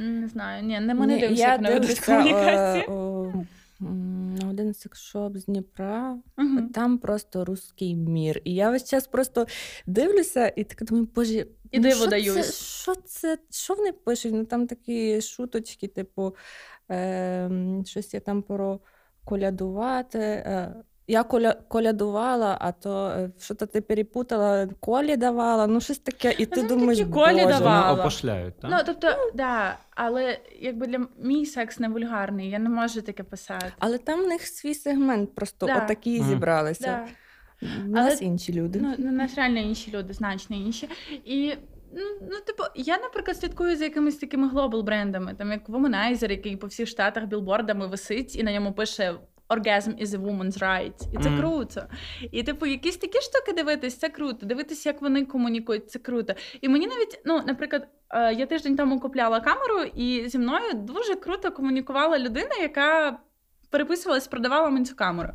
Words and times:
Не 0.00 0.28
знаю, 0.28 0.62
ні, 0.64 0.80
не 0.80 0.94
мене 0.94 1.06
не 1.06 1.14
Ні, 1.14 1.20
дивимося, 1.20 1.42
я 1.42 1.48
як 1.48 1.60
вони 1.60 1.74
ведуть 1.74 2.00
комунікацію. 2.00 3.46
На 3.80 4.50
один 4.50 4.74
секшоп 4.74 5.36
з 5.36 5.44
Дніпра. 5.44 6.18
угу. 6.38 6.68
Там 6.74 6.98
просто 6.98 7.44
руський 7.44 7.96
мір. 7.96 8.40
І 8.44 8.54
я 8.54 8.70
весь 8.70 8.88
час 8.88 9.06
просто 9.06 9.46
дивлюся 9.86 10.52
і 10.56 10.64
так 10.64 10.84
думаю, 10.84 11.08
боже, 11.14 11.46
І 11.70 11.78
ну, 11.78 11.82
що. 11.90 12.42
Це, 12.42 12.52
що 12.52 12.94
це? 12.94 13.38
Що 13.50 13.74
вони 13.74 13.92
пишуть? 13.92 14.32
Ну 14.34 14.44
там 14.44 14.66
такі 14.66 15.20
шуточки, 15.20 15.88
типу, 15.88 16.36
е, 16.90 17.50
щось 17.86 18.14
я 18.14 18.20
там 18.20 18.42
про 18.42 18.80
колядувати. 19.24 20.18
Е, 20.18 20.74
я 21.06 21.22
коля, 21.24 21.52
колядувала, 21.68 22.58
а 22.60 22.72
то 22.72 23.06
е, 23.08 23.30
що 23.40 23.54
то 23.54 23.66
ти 23.66 23.80
перепутала, 23.80 24.68
колі 24.80 25.16
давала, 25.16 25.66
ну 25.66 25.80
щось 25.80 25.98
таке, 25.98 26.34
і 26.38 26.46
ти 26.46 26.56
там 26.60 26.66
думаєш, 26.66 26.98
колі 27.12 27.46
давала. 27.46 27.90
Вони 27.90 28.00
опошляють, 28.00 28.54
так? 28.60 28.70
Ну, 28.70 28.78
тобто, 28.86 29.30
да, 29.34 29.78
але 29.90 30.38
якби 30.60 30.86
для 30.86 31.06
мій 31.18 31.46
секс 31.46 31.78
не 31.78 31.88
вульгарний, 31.88 32.50
я 32.50 32.58
не 32.58 32.68
можу 32.68 33.02
таке 33.02 33.22
писати. 33.22 33.72
Але 33.78 33.98
там 33.98 34.20
в 34.24 34.26
них 34.26 34.46
свій 34.46 34.74
сегмент, 34.74 35.34
просто 35.34 35.66
Да. 35.66 35.82
отакі 35.84 36.20
Мгм. 36.20 36.28
зібралися. 36.28 36.84
Да. 37.62 37.68
У 37.86 37.88
нас 37.88 38.12
Але- 38.20 38.28
інші 38.30 38.52
люди. 38.52 38.78
Ну, 38.82 38.94
ну, 38.98 39.08
у 39.08 39.12
нас 39.12 39.34
реально 39.34 39.58
інші 39.58 39.90
люди, 39.90 40.12
значно 40.12 40.56
інші. 40.56 40.88
І 41.24 41.54
ну, 41.96 42.02
ну, 42.30 42.40
типу, 42.46 42.62
я, 42.76 42.98
наприклад, 42.98 43.36
слідкую 43.36 43.76
за 43.76 43.84
якимись 43.84 44.16
такими 44.16 44.48
глобал 44.48 44.82
брендами, 44.82 45.34
там 45.34 45.50
як 45.52 45.68
Womanizer, 45.68 46.30
який 46.30 46.56
по 46.56 46.66
всіх 46.66 46.88
штатах 46.88 47.24
білбордами 47.24 47.86
висить, 47.86 48.36
і 48.36 48.42
на 48.42 48.52
ньому 48.52 48.72
пише. 48.72 49.14
Orgasm 49.48 50.02
is 50.02 50.06
a 50.06 50.18
woman's 50.18 50.58
right. 50.58 51.12
І 51.12 51.22
це 51.22 51.30
Мгм. 51.30 51.40
круто. 51.40 51.82
І, 52.32 52.42
типу, 52.42 52.66
якісь 52.66 52.96
такі 52.96 53.18
штуки 53.20 53.52
дивитись, 53.56 53.96
це 53.96 54.08
круто. 54.08 54.46
Дивитись, 54.46 54.86
як 54.86 55.02
вони 55.02 55.24
комунікують, 55.24 55.90
це 55.90 55.98
круто. 55.98 56.34
І 56.60 56.68
мені 56.68 56.86
навіть, 56.86 57.20
ну, 57.24 57.42
наприклад, 57.46 57.88
е, 58.10 58.34
я 58.34 58.46
тиждень 58.46 58.76
тому 58.76 59.00
купляла 59.00 59.40
камеру, 59.40 59.82
і 59.94 60.28
зі 60.28 60.38
мною 60.38 60.74
дуже 60.74 61.14
круто 61.14 61.50
комунікувала 61.52 62.18
людина, 62.18 62.54
яка 62.62 63.18
переписувалась, 63.70 64.26
продавала 64.28 64.70
мені 64.70 64.84
цю 64.86 64.96
камеру. 64.96 65.32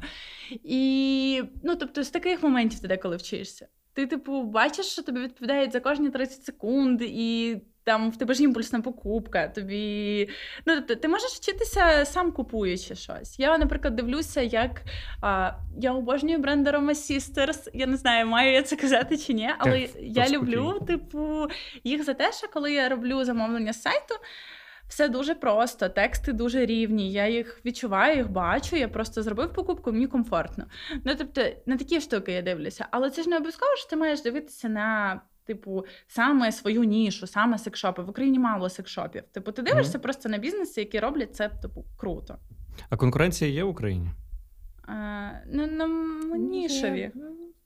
І 0.64 1.43
ну, 1.64 1.76
тобто, 1.76 2.03
з 2.03 2.10
таких 2.10 2.43
моментів 2.43 2.80
ти 2.80 2.88
деколи 2.88 3.16
вчишся. 3.16 3.68
Ти, 3.93 4.07
типу, 4.07 4.43
бачиш, 4.43 4.86
що 4.86 5.03
тобі 5.03 5.20
відповідають 5.20 5.72
за 5.72 5.80
кожні 5.80 6.10
30 6.10 6.43
секунд, 6.43 7.01
і 7.01 7.57
там 7.89 8.11
в 8.11 8.17
тебе 8.17 8.33
ж 8.33 8.43
імпульсна 8.43 8.81
покупка. 8.81 9.47
Тобі. 9.47 10.29
Ну, 10.65 10.75
тобто, 10.75 10.95
ти 10.95 11.07
можеш 11.07 11.31
вчитися 11.31 12.05
сам 12.05 12.31
купуючи 12.31 12.95
щось. 12.95 13.39
Я, 13.39 13.57
наприклад, 13.57 13.95
дивлюся, 13.95 14.41
як 14.41 14.81
а, 15.21 15.51
я 15.79 15.93
обожнюю 15.93 16.39
бренд 16.39 16.67
Aroma 16.67 16.89
Sisters. 16.89 17.69
Я 17.73 17.85
не 17.85 17.97
знаю, 17.97 18.27
маю 18.27 18.53
я 18.53 18.63
це 18.63 18.75
казати 18.75 19.17
чи 19.17 19.33
ні, 19.33 19.49
але 19.57 19.81
Так, 19.81 19.95
я 20.01 20.29
люблю, 20.29 20.73
спокійно. 20.75 20.85
типу, 20.85 21.47
їх 21.83 22.03
за 22.03 22.13
те, 22.13 22.31
що 22.31 22.47
коли 22.47 22.73
я 22.73 22.89
роблю 22.89 23.23
замовлення 23.23 23.73
з 23.73 23.81
сайту. 23.81 24.15
Все 24.87 25.09
дуже 25.09 25.35
просто, 25.35 25.89
тексти 25.89 26.33
дуже 26.33 26.65
рівні. 26.65 27.11
Я 27.11 27.27
їх 27.27 27.61
відчуваю, 27.65 28.17
їх 28.17 28.29
бачу. 28.31 28.75
Я 28.75 28.87
просто 28.87 29.23
зробив 29.23 29.53
покупку, 29.53 29.91
мені 29.91 30.07
комфортно. 30.07 30.65
Ну 31.05 31.15
тобто 31.17 31.41
на 31.65 31.77
такі 31.77 32.01
штуки 32.01 32.31
я 32.31 32.41
дивлюся. 32.41 32.85
Але 32.91 33.09
це 33.09 33.23
ж 33.23 33.29
не 33.29 33.35
обов'язково, 33.37 33.75
що 33.75 33.89
ти 33.89 33.95
маєш 33.95 34.21
дивитися 34.21 34.69
на. 34.69 35.21
Типу, 35.49 35.85
саме 36.07 36.51
свою 36.51 36.83
нішу, 36.83 37.27
саме 37.27 37.57
секшопи. 37.57 38.03
В 38.03 38.09
Україні 38.09 38.39
мало 38.39 38.69
секшопів. 38.69 39.23
Типу, 39.31 39.51
ти 39.51 39.61
дивишся 39.61 39.99
просто 39.99 40.29
на 40.29 40.37
бізнеси, 40.37 40.81
які 40.81 40.99
роблять 40.99 41.35
це, 41.35 41.49
типу, 41.49 41.85
круто. 41.97 42.37
А 42.89 42.97
конкуренція 42.97 43.51
є 43.51 43.63
в 43.63 43.69
Україні? 43.69 44.09
А, 44.87 45.29
ну, 45.51 45.67
на 45.67 45.87
нішеві. 46.37 46.99
Є, 46.99 47.11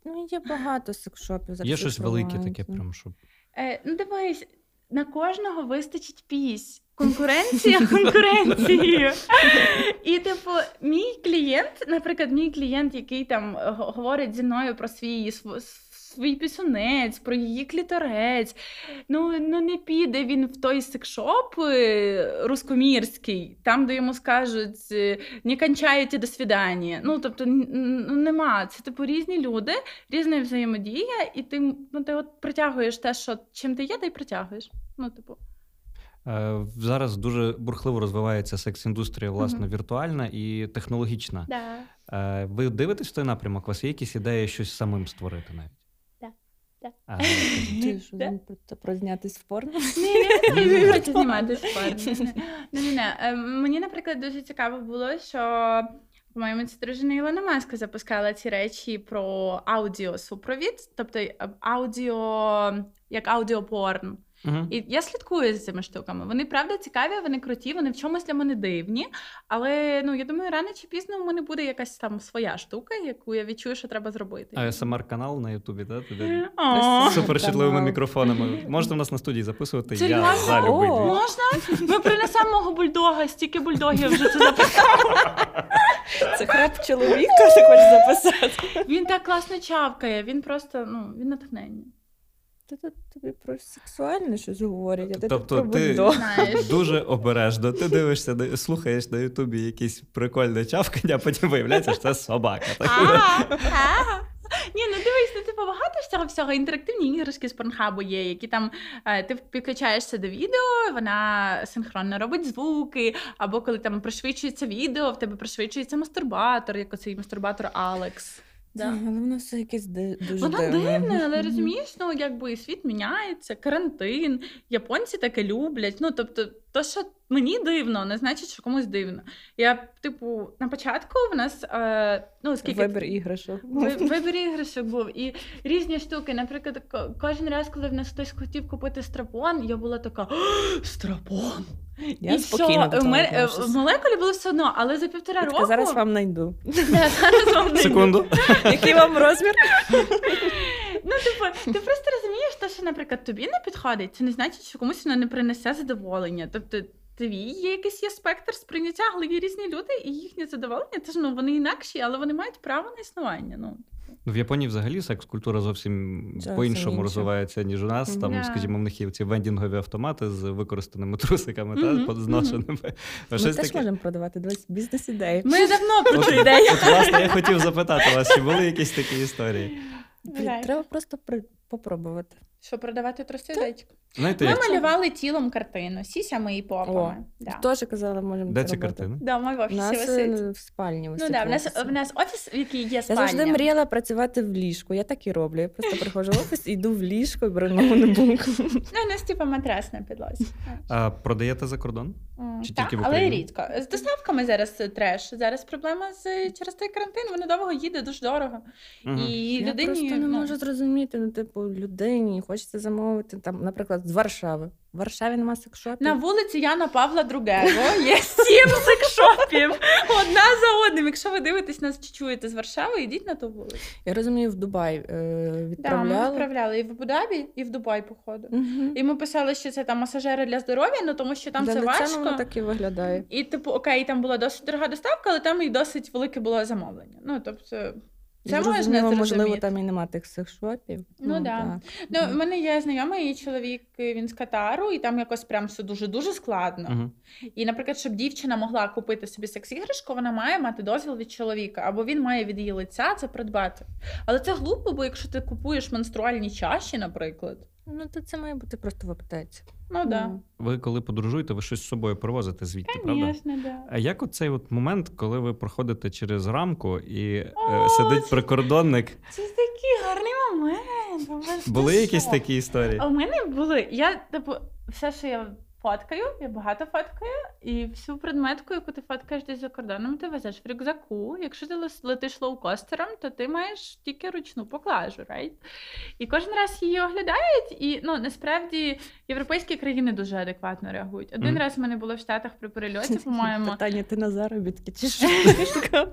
ну, 0.05 0.27
є 0.31 0.39
багато 0.39 0.93
секшопів. 0.93 1.55
зараз 1.55 1.69
Є 1.69 1.77
щось 1.77 1.99
велике 1.99 2.39
таке, 2.39 2.63
прям 2.63 2.93
щоб. 2.93 3.13
Е, 3.57 3.81
ну, 3.86 3.95
дивись, 3.95 4.47
на 4.89 5.05
кожного 5.05 5.63
вистачить 5.63 6.23
пісь. 6.27 6.81
Конкуренція 6.95 7.88
конкуренції. 7.88 9.11
І, 10.03 10.19
типу, 10.19 10.51
мій 10.81 11.19
клієнт, 11.23 11.86
наприклад, 11.88 12.31
мій 12.31 12.51
клієнт, 12.51 12.95
який 12.95 13.25
там 13.25 13.57
говорить 13.77 14.36
зі 14.36 14.43
мною 14.43 14.75
про 14.75 14.88
свій 14.88 15.29
св- 15.29 15.59
свій 16.14 16.36
пісунець, 16.36 17.20
про 17.20 17.36
її 17.36 17.66
кліторець. 17.66 18.55
Ну 19.09 19.39
ну 19.39 19.61
не 19.61 19.78
піде 19.78 20.26
він 20.26 20.45
в 20.45 20.61
той 20.61 20.82
секшоп 20.82 21.59
е, 21.59 22.47
рускомірський, 22.47 23.57
там, 23.64 23.86
де 23.86 23.95
йому 23.95 24.14
скажуть 24.14 24.91
е, 24.91 25.18
не 25.43 25.57
кончаєте 25.57 26.18
до 26.18 26.28
свідання. 26.28 27.01
Ну, 27.03 27.20
тобто, 27.20 27.45
ну, 27.45 28.16
нема. 28.16 28.66
Це 28.66 28.84
типу 28.84 29.05
різні 29.05 29.41
люди, 29.41 29.72
різна 30.09 30.41
взаємодія, 30.41 31.32
і 31.36 31.43
ти 31.43 31.59
ну, 31.93 32.03
ти 32.03 32.14
от 32.14 32.41
притягуєш 32.41 32.97
те, 32.97 33.14
що 33.14 33.38
чим 33.51 33.76
ти 33.76 33.84
є, 33.84 33.97
ти 33.97 34.07
й 34.07 34.09
притягуєш. 34.09 34.72
Ну, 34.97 35.09
типу. 35.09 35.38
Е, 36.28 36.66
зараз 36.78 37.18
дуже 37.18 37.55
бурхливо 37.59 37.99
розвивається 37.99 38.57
секс-індустрія, 38.57 39.30
власне, 39.30 39.68
uh 39.68 39.70
віртуальна 39.70 40.30
і 40.34 40.68
технологічна. 40.68 41.47
Да. 41.49 42.45
Ви 42.45 42.70
дивитесь 42.70 43.07
в 43.07 43.11
той 43.11 43.24
напрямок? 43.24 43.64
У 43.64 43.68
вас 43.68 43.84
є 43.84 43.88
якісь 43.88 44.16
ідеї 44.16 44.47
щось 44.47 44.72
самим 44.72 45.07
створити 45.07 45.53
навіть? 45.53 45.82
Ти 47.84 47.99
що 47.99 48.18
про 48.82 48.95
знятись 48.95 49.38
в 49.38 49.43
порно? 49.43 49.72
Ні, 50.55 50.66
не 50.66 50.93
хочу 50.93 51.11
знімати 51.11 51.53
в 51.53 51.61
порно. 51.74 52.34
Мені, 53.38 53.80
наприклад, 53.80 54.20
дуже 54.20 54.41
цікаво 54.41 54.80
було, 54.80 55.18
що 55.18 55.39
по-моєму, 56.34 56.66
це 56.66 56.78
дружина 56.82 57.14
Ілона 57.14 57.41
Маска 57.41 57.78
запускала 57.78 58.34
ці 58.34 58.49
речі 58.49 58.97
про 58.97 59.61
аудіосупровід, 59.66 60.74
тобто 60.95 61.20
аудіо 61.59 62.74
як 63.09 63.28
аудіопорн. 63.28 64.18
Uh-huh. 64.46 64.68
І 64.70 64.86
я 64.88 65.02
слідкую 65.02 65.54
за 65.54 65.60
цими 65.60 65.82
штуками. 65.82 66.26
Вони 66.26 66.46
правда 66.46 66.78
цікаві, 66.78 67.12
вони 67.24 67.39
круті, 67.39 67.74
вони 67.74 67.91
в 67.91 67.96
чомусь 67.96 68.26
для 68.26 68.34
мене 68.34 68.56
дивні. 68.56 69.08
Але 69.48 70.02
ну 70.06 70.16
я 70.16 70.26
думаю, 70.26 70.52
рано 70.52 70.68
чи 70.76 70.88
пізно 70.88 71.18
у 71.22 71.26
мене 71.26 71.41
буде 71.41 71.66
якась 71.66 71.98
там 71.98 72.20
своя 72.20 72.58
штука, 72.58 72.96
яку 72.96 73.36
я 73.36 73.46
відчую, 73.46 73.76
що 73.76 73.88
треба 73.88 74.12
зробити. 74.12 74.56
А 74.56 74.72
смр 74.72 75.04
канал 75.04 75.41
на 75.41 75.52
Ютубі, 75.52 75.86
так? 75.86 76.04
З 77.12 77.14
суперчутливими 77.14 77.82
мікрофонами. 77.82 78.66
Можете 78.68 78.94
в 78.94 78.98
нас 78.98 79.12
на 79.12 79.18
студії 79.18 79.44
записувати. 79.44 79.96
Це 79.96 80.08
я 80.08 80.36
за 80.36 80.62
любий 80.62 80.89
Можна? 80.89 81.44
Ми 81.94 82.00
принесемо 82.00 82.52
мого 82.52 82.72
бульдога, 82.72 83.28
стільки 83.28 83.60
бульдогів 83.60 84.10
вже 84.10 84.30
це 84.30 84.39
записали. 84.39 85.04
Це 86.38 86.46
храп 86.46 86.86
чоловіка, 86.88 87.50
ти 87.56 87.62
хочеш 87.62 87.91
записати. 87.91 88.86
Він 88.89 89.06
так 89.06 89.24
класно 89.24 89.60
чавкає, 89.60 90.24
він 90.24 90.41
просто 90.41 90.86
ну, 90.88 91.14
він 91.18 91.28
натхнення. 91.28 91.84
Та 92.82 92.89
тут 92.89 92.93
тобі 93.13 93.34
про 93.45 93.59
сексуальне 93.59 94.38
щось 94.38 94.61
говорять, 94.61 95.11
а 95.15 95.19
ти 95.19 95.28
тобто 95.28 95.55
тут 95.61 95.71
про 95.71 95.80
ти 95.80 95.93
Знаєш. 95.93 96.67
дуже 96.69 96.99
обережно. 96.99 97.74
Ти 97.74 97.88
дивишся, 97.88 98.57
слухаєш 98.57 99.11
на 99.11 99.17
Ютубі 99.19 99.61
якісь 99.61 100.01
прикольне 100.01 100.65
чавкання, 100.65 101.15
а 101.15 101.17
потім 101.17 101.49
виявляється, 101.49 101.91
що 101.91 102.01
це 102.01 102.15
собака. 102.15 102.65
Ні, 104.76 104.82
ну 104.88 104.93
дивись, 104.93 105.34
ну 105.36 105.41
типу 105.41 105.61
багато 105.61 105.93
цього 106.11 106.26
всього. 106.26 106.53
Інтерактивні 106.53 107.17
іграшки 107.17 107.49
з 107.49 107.53
порнхабу 107.53 108.01
є, 108.01 108.30
які 108.30 108.47
там 108.47 108.71
е, 109.05 109.24
ти 109.24 109.36
підключаєшся 109.36 110.17
до 110.17 110.28
відео, 110.28 110.93
вона 110.93 111.61
синхронно 111.65 112.19
робить 112.19 112.47
звуки, 112.47 113.15
або 113.38 113.61
коли 113.61 113.78
там 113.78 114.01
пришвидшується 114.01 114.65
відео, 114.67 115.11
в 115.11 115.19
тебе 115.19 115.36
пришвидшується 115.36 115.97
мастурбатор, 115.97 116.78
як 116.78 116.93
оцей 116.93 117.15
мастурбатор 117.15 117.69
Алекс. 117.74 118.41
Да. 118.76 118.97
Але 119.01 119.19
воно 119.19 119.38
все 119.38 119.59
якесь 119.59 119.86
дуже 119.86 120.36
Воно 120.36 120.57
дивне, 120.57 121.21
але 121.26 121.41
розумієш, 121.41 121.95
ну 121.99 122.13
якби 122.13 122.57
світ 122.57 122.86
міняється, 122.86 123.55
карантин, 123.55 124.39
японці 124.69 125.17
таке 125.17 125.43
люблять. 125.43 125.97
Ну 125.99 126.11
тобто, 126.11 126.47
то, 126.74 126.84
що 126.84 127.01
мені 127.30 127.59
дивно, 127.59 128.05
не 128.05 128.17
значить, 128.17 128.49
що 128.49 128.63
комусь 128.63 128.86
дивно. 128.86 129.21
Я, 129.57 129.88
типу, 130.01 130.49
на 130.59 130.67
початку 130.67 131.15
в 131.34 131.36
нас 131.36 131.63
е, 131.63 132.28
ну 132.43 132.57
скільки 132.57 132.80
вибір 132.80 133.03
іграшок. 133.03 133.59
Вибір 133.99 134.36
іграшок 134.36 134.86
був 134.86 135.17
і 135.19 135.36
різні 135.63 135.99
штуки. 135.99 136.34
Наприклад, 136.34 136.82
кожен 137.21 137.49
раз, 137.49 137.69
коли 137.69 137.88
в 137.88 137.93
нас 137.93 138.09
хтось 138.09 138.34
хотів 138.39 138.69
купити 138.69 139.03
страпон, 139.03 139.63
я 139.63 139.78
була 139.78 139.97
така 139.97 140.28
страпон. 140.84 141.65
Я 142.19 142.34
і 142.34 142.39
спокійно 142.39 142.91
що, 142.93 143.03
мене, 143.03 143.47
в 143.59 143.69
молекулі 143.69 144.15
було 144.19 144.32
все 144.32 144.49
одно, 144.49 144.74
але 144.76 144.97
за 144.97 145.07
півтора 145.07 145.41
я 145.41 145.45
року... 145.45 145.65
зараз 145.65 145.93
вам 145.93 146.13
найду. 146.13 146.55
Да, 146.65 147.09
зараз 147.09 147.55
вам 147.55 147.78
Секунду. 147.78 148.26
Який 148.65 148.93
вам 148.93 149.17
розмір? 149.17 149.53
Ну, 151.06 151.12
типу, 151.12 151.74
ти 151.74 151.86
просто 151.86 152.12
розумієш, 152.16 152.56
те, 152.60 152.70
що, 152.70 152.84
наприклад, 152.84 153.24
тобі 153.24 153.41
не 153.41 153.62
підходить, 153.66 154.16
це 154.16 154.24
не 154.24 154.32
значить, 154.32 154.64
що 154.64 154.80
комусь 154.80 155.06
воно 155.06 155.18
не 155.18 155.28
принесе 155.28 155.74
задоволення. 155.74 156.49
Тобто, 156.54 156.82
твій 157.16 157.49
є 157.49 157.72
якийсь 157.72 158.04
є 158.04 158.10
спектр 158.10 158.54
сприйняття, 158.54 159.04
але 159.16 159.26
є 159.26 159.39
різні 159.39 159.68
люди, 159.68 159.93
і 160.06 160.12
їхнє 160.12 160.47
задоволення, 160.47 160.99
це 161.06 161.12
ж 161.12 161.20
ну 161.20 161.36
вони 161.36 161.51
інакші, 161.56 161.99
але 161.99 162.18
вони 162.18 162.34
мають 162.34 162.62
право 162.62 162.89
на 162.89 163.01
існування. 163.01 163.58
Ну. 163.58 163.78
Ну, 164.26 164.34
в 164.34 164.38
Японії 164.38 164.68
взагалі 164.68 165.01
секс-культура 165.01 165.62
зовсім 165.62 166.39
Це 166.43 166.56
по-іншому 166.56 167.01
розвивається, 167.01 167.64
ніж 167.64 167.84
у 167.84 167.88
нас. 167.88 168.16
Там, 168.16 168.34
yeah. 168.34 168.43
скажімо, 168.43 168.78
в 168.78 168.82
них 168.82 169.01
є 169.01 169.12
ці 169.12 169.24
вендінгові 169.24 169.76
автомати 169.76 170.30
з 170.30 170.43
використаними 170.43 171.18
трусиками 171.18 171.76
mm-hmm. 171.76 172.08
та 172.08 172.16
зношеними. 172.16 172.64
Mm-hmm. 172.64 172.93
Ми 173.32 173.38
теж 173.38 173.56
таке... 173.56 173.78
можемо 173.78 173.97
продавати 173.97 174.41
бізнес-ідеї. 174.70 175.41
Ми 175.45 175.68
давно 175.68 176.04
про 176.04 176.24
цю 176.24 176.41
ідею. 176.41 176.72
От, 176.74 176.84
власне, 176.84 177.22
я 177.22 177.28
хотів 177.28 177.60
запитати 177.60 178.06
вас, 178.16 178.36
чи 178.36 178.41
були 178.41 178.66
якісь 178.66 178.91
такі 178.91 179.22
історії? 179.22 179.78
Треба 180.63 180.84
просто 180.84 181.17
попробувати. 181.78 182.36
Що 182.61 182.78
продавати 182.78 183.24
тростязечку? 183.24 183.93
Знаєте, 184.15 184.45
Ми 184.45 184.51
як... 184.51 184.69
малювали 184.69 185.09
тілом 185.09 185.49
картину, 185.49 186.03
сісями 186.03 186.57
і 186.57 186.61
попами. 186.61 187.26
Да. 187.39 187.51
Теж 187.51 187.84
казали, 187.89 188.21
можемо 188.21 188.51
Де 188.51 188.63
це 188.63 188.69
ці 188.69 188.76
робити. 188.76 188.88
картини? 188.88 189.17
Да, 189.21 189.39
ми 189.39 189.55
в 189.55 189.59
офісі 189.59 189.80
У 189.80 189.84
нас 189.84 190.07
висить. 190.07 190.57
в 190.57 190.59
спальні 190.59 191.09
Ну, 191.09 191.30
да, 191.30 191.43
в, 191.43 191.49
нас, 191.49 191.86
в 191.86 191.91
нас 191.91 192.11
офіс, 192.15 192.49
в 192.53 192.57
який 192.57 192.88
є 192.88 193.01
спальня. 193.01 193.21
Я 193.21 193.28
завжди 193.28 193.45
мріяла 193.51 193.86
працювати 193.86 194.41
в 194.41 194.53
ліжку. 194.53 194.93
Я 194.93 195.03
так 195.03 195.28
і 195.28 195.32
роблю. 195.32 195.61
Я 195.61 195.69
просто 195.69 195.97
приходжу 195.97 196.32
в 196.32 196.36
офіс, 196.36 196.67
йду 196.67 196.93
в 196.93 197.03
ліжко 197.03 197.45
і 197.45 197.49
беру 197.49 197.69
нову 197.69 197.95
небунку. 197.95 198.43
Ну, 198.57 199.03
у 199.05 199.09
нас 199.09 199.21
типу 199.28 199.45
матрас 199.45 199.93
на 199.93 200.01
підлозі. 200.01 200.47
А 200.89 201.11
продаєте 201.11 201.67
за 201.67 201.78
кордон? 201.78 202.15
Чи 202.63 202.74
так, 202.74 202.89
тільки 202.89 203.03
в 203.03 203.05
але 203.05 203.30
рідко. 203.30 203.63
З 203.82 203.88
доставками 203.89 204.45
зараз 204.45 204.69
треш. 204.69 205.30
Зараз 205.34 205.63
проблема 205.63 206.13
з 206.13 206.24
через 206.51 206.76
той 206.76 206.89
карантин. 206.89 207.24
Воно 207.32 207.47
довго 207.47 207.71
їде, 207.71 208.01
дуже 208.01 208.21
дорого. 208.21 208.59
Угу. 209.05 209.15
І 209.15 209.53
Я 209.53 209.71
людині 209.71 209.86
просто 209.86 210.15
не 210.15 210.28
можу 210.28 210.55
зрозуміти. 210.55 211.19
Ну, 211.19 211.32
типу, 211.32 211.62
людині 211.70 212.43
хочеться 212.47 212.80
замовити 212.80 213.38
там, 213.38 213.64
наприклад, 213.64 214.01
з 214.07 214.11
Варшави. 214.11 214.72
В 214.93 214.97
Варшаві 214.97 215.38
нема 215.38 215.55
секшопів. 215.55 216.07
На 216.07 216.14
вулиці 216.14 216.59
Яна 216.59 216.88
Павла 216.88 217.24
II 217.24 217.47
є 218.05 218.18
сім 218.18 218.70
секшопів. 218.70 219.70
Одна 220.22 220.41
за 220.61 220.88
одним. 220.88 221.05
Якщо 221.05 221.32
ви 221.32 221.39
дивитесь 221.39 221.82
нас 221.82 221.99
чи 221.99 222.14
чуєте 222.14 222.49
з 222.49 222.53
Варшави, 222.53 223.01
йдіть 223.01 223.28
на 223.28 223.36
ту 223.36 223.49
вулицю. 223.49 223.78
Я 224.05 224.14
розумію, 224.14 224.49
в 224.49 224.55
Дубай 224.55 224.95
е, 225.09 225.68
відправляли. 225.70 226.09
Да, 226.09 226.24
ми 226.24 226.30
відправляли 226.30 226.80
і 226.80 226.84
в 226.84 226.91
Абу-Дабі, 226.91 227.45
і 227.55 227.64
в 227.64 227.70
Дубай, 227.70 228.07
походу. 228.07 228.47
Угу. 228.51 228.91
І 228.95 229.03
ми 229.03 229.16
писали, 229.16 229.55
що 229.55 229.72
це 229.72 229.84
там 229.84 229.97
масажери 229.97 230.45
для 230.45 230.59
здоров'я, 230.59 231.01
ну 231.05 231.14
тому 231.14 231.36
що 231.36 231.51
там 231.51 231.66
для 231.66 231.74
це 231.74 231.80
важко. 231.80 232.20
воно 232.20 232.38
так 232.38 232.57
і 232.57 232.61
виглядає. 232.61 233.24
І 233.30 233.43
типу, 233.43 233.72
окей, 233.72 234.05
там 234.05 234.22
була 234.22 234.38
досить 234.38 234.66
дорога 234.66 234.88
доставка, 234.88 235.30
але 235.30 235.39
там 235.39 235.61
і 235.61 235.70
досить 235.70 236.14
велике 236.14 236.39
було 236.39 236.66
замовлення. 236.66 237.18
Ну 237.26 237.41
тобто. 237.45 237.93
Це 238.46 238.62
можна 238.62 239.12
можливо, 239.12 239.58
там 239.58 239.78
і 239.78 239.84
нема 239.84 240.06
тих 240.06 240.26
секшопів. 240.26 241.00
Ну, 241.20 241.36
ну 241.36 241.39
да. 241.39 241.80
Ну, 242.10 242.20
в 242.34 242.36
мене 242.36 242.60
є 242.60 242.82
знайомий 242.82 243.36
чоловік, 243.36 243.82
він 244.00 244.28
з 244.28 244.34
Катару, 244.34 244.91
і 244.91 245.00
там 245.00 245.20
якось 245.20 245.44
прям 245.44 245.66
все 245.66 245.84
дуже-дуже 245.84 246.34
складно. 246.34 246.89
Uh-huh. 246.89 247.50
І, 247.56 247.66
наприклад, 247.66 247.98
щоб 247.98 248.16
дівчина 248.16 248.58
могла 248.58 248.88
купити 248.88 249.28
собі 249.28 249.48
секс-іграшку, 249.48 250.14
вона 250.16 250.32
має 250.32 250.60
мати 250.60 250.84
дозвіл 250.84 251.18
від 251.18 251.32
чоловіка, 251.32 251.82
або 251.82 252.06
він 252.06 252.22
має 252.22 252.46
від 252.46 252.58
її 252.58 252.72
лиця 252.72 253.16
це 253.16 253.28
придбати. 253.28 253.86
Але 254.26 254.39
це 254.39 254.54
глупо, 254.54 254.91
бо 254.91 255.04
якщо 255.04 255.30
ти 255.30 255.41
купуєш 255.41 255.91
менструальні 255.91 256.52
чаші, 256.52 256.98
наприклад. 256.98 257.58
Ну, 257.86 258.06
то 258.14 258.22
це 258.22 258.38
має 258.38 258.56
бути 258.56 258.78
просто 258.78 259.08
в 259.08 259.12
аптеці. 259.12 259.64
Ну 259.94 260.06
да. 260.06 260.32
Ви 260.60 260.78
коли 260.78 261.02
подорожуєте, 261.02 261.54
ви 261.54 261.62
щось 261.62 261.82
з 261.82 261.88
собою 261.88 262.16
привозите 262.16 262.66
звідти, 262.66 263.00
Конечно, 263.00 263.41
правда? 263.44 263.70
Да. 263.70 263.80
А 263.89 263.98
як 263.98 264.24
оцей 264.24 264.50
от 264.50 264.72
момент, 264.72 265.10
коли 265.16 265.39
ви 265.39 265.54
проходите 265.54 266.10
через 266.10 266.48
рамку 266.48 267.00
і 267.00 267.41
О, 267.41 267.86
е, 267.86 267.89
сидить 267.89 268.24
це... 268.24 268.30
прикордонник? 268.30 269.12
Це 269.30 269.41
такий 269.41 270.08
гарний 270.08 270.34
момент. 270.52 271.70
Були 271.70 271.96
якісь 271.96 272.26
такі 272.26 272.56
історії? 272.56 272.98
А 273.02 273.08
у 273.08 273.12
мене 273.12 273.46
були. 273.46 273.88
Я 273.91 274.16
типу, 274.32 274.52
все, 274.89 275.12
що 275.12 275.28
я 275.28 275.48
фоткаю, 275.84 276.25
я 276.41 276.47
багато 276.47 276.86
фоткаю, 276.86 277.43
і 277.61 277.86
всю 277.86 278.17
предметку, 278.17 278.73
яку 278.73 278.91
ти 278.91 279.01
фоткаєш 279.01 279.43
десь 279.43 279.59
за 279.59 279.69
кордоном, 279.69 280.17
ти 280.17 280.27
везеш 280.27 280.61
в 280.65 280.69
рюкзаку. 280.69 281.38
Якщо 281.41 281.67
ти 281.67 281.75
летиш 282.03 282.41
лоукостером, 282.41 283.07
то 283.21 283.29
ти 283.29 283.47
маєш 283.47 283.95
тільки 283.95 284.29
ручну 284.29 284.65
поклажу, 284.65 285.21
right? 285.21 285.51
І 286.19 286.27
кожен 286.27 286.53
раз 286.53 286.79
її 286.81 286.99
оглядають, 287.01 287.71
і 287.79 288.01
ну 288.03 288.17
насправді 288.17 288.99
європейські 289.27 289.75
країни 289.75 290.11
дуже 290.11 290.36
адекватно 290.38 290.91
реагують. 290.91 291.34
Один 291.34 291.55
mm. 291.55 291.59
раз 291.59 291.77
в 291.77 291.81
мене 291.81 291.97
було 291.97 292.15
в 292.15 292.19
Штатах 292.19 292.51
при 292.59 292.69
перельоті, 292.69 293.15
по-моєму. 293.15 293.71
Питання, 293.71 294.03
ти 294.03 294.17
на 294.17 294.31
заробітки 294.31 294.91
чи 294.91 295.07
що? 295.07 295.27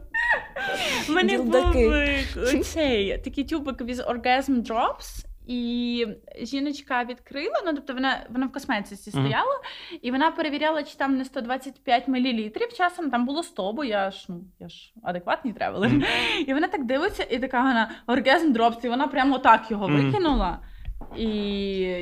У 1.09 1.13
мене 1.13 1.39
був 1.39 2.65
цей 2.65 3.19
такий 3.19 3.45
тюбик 3.45 3.81
with 3.81 4.07
orgasm 4.07 4.63
drops, 4.63 5.25
і 5.51 6.07
жіночка 6.43 7.05
відкрила. 7.05 7.63
Ну, 7.67 7.73
тобто 7.75 7.95
вона 7.95 8.27
вона 8.31 8.47
в 8.47 8.53
косметиці 8.53 9.11
стояла, 9.11 9.55
mm. 9.55 9.99
і 10.03 10.11
вона 10.11 10.31
перевіряла, 10.31 10.83
чи 10.83 10.97
там 10.97 11.17
не 11.17 11.25
125 11.25 12.09
мл. 12.09 12.51
Часом 12.77 13.11
там 13.11 13.27
було 13.27 13.43
100, 13.43 13.73
бо 13.73 13.85
я 13.85 14.11
ж 14.11 14.27
ну 14.29 14.45
я 14.61 14.69
ж 14.69 14.93
адекватний 15.03 15.55
traveler. 15.55 15.91
Mm. 15.91 16.05
І 16.47 16.55
вона 16.55 16.69
так 16.69 16.85
дивиться, 16.85 17.23
і 17.23 17.39
така 17.39 17.63
вона 17.63 17.91
orgasm 18.07 18.53
drops, 18.53 18.85
і 18.85 18.89
вона 18.89 19.07
прямо 19.07 19.39
так 19.39 19.71
його 19.71 19.87
викинула. 19.89 20.59
І 21.17 21.29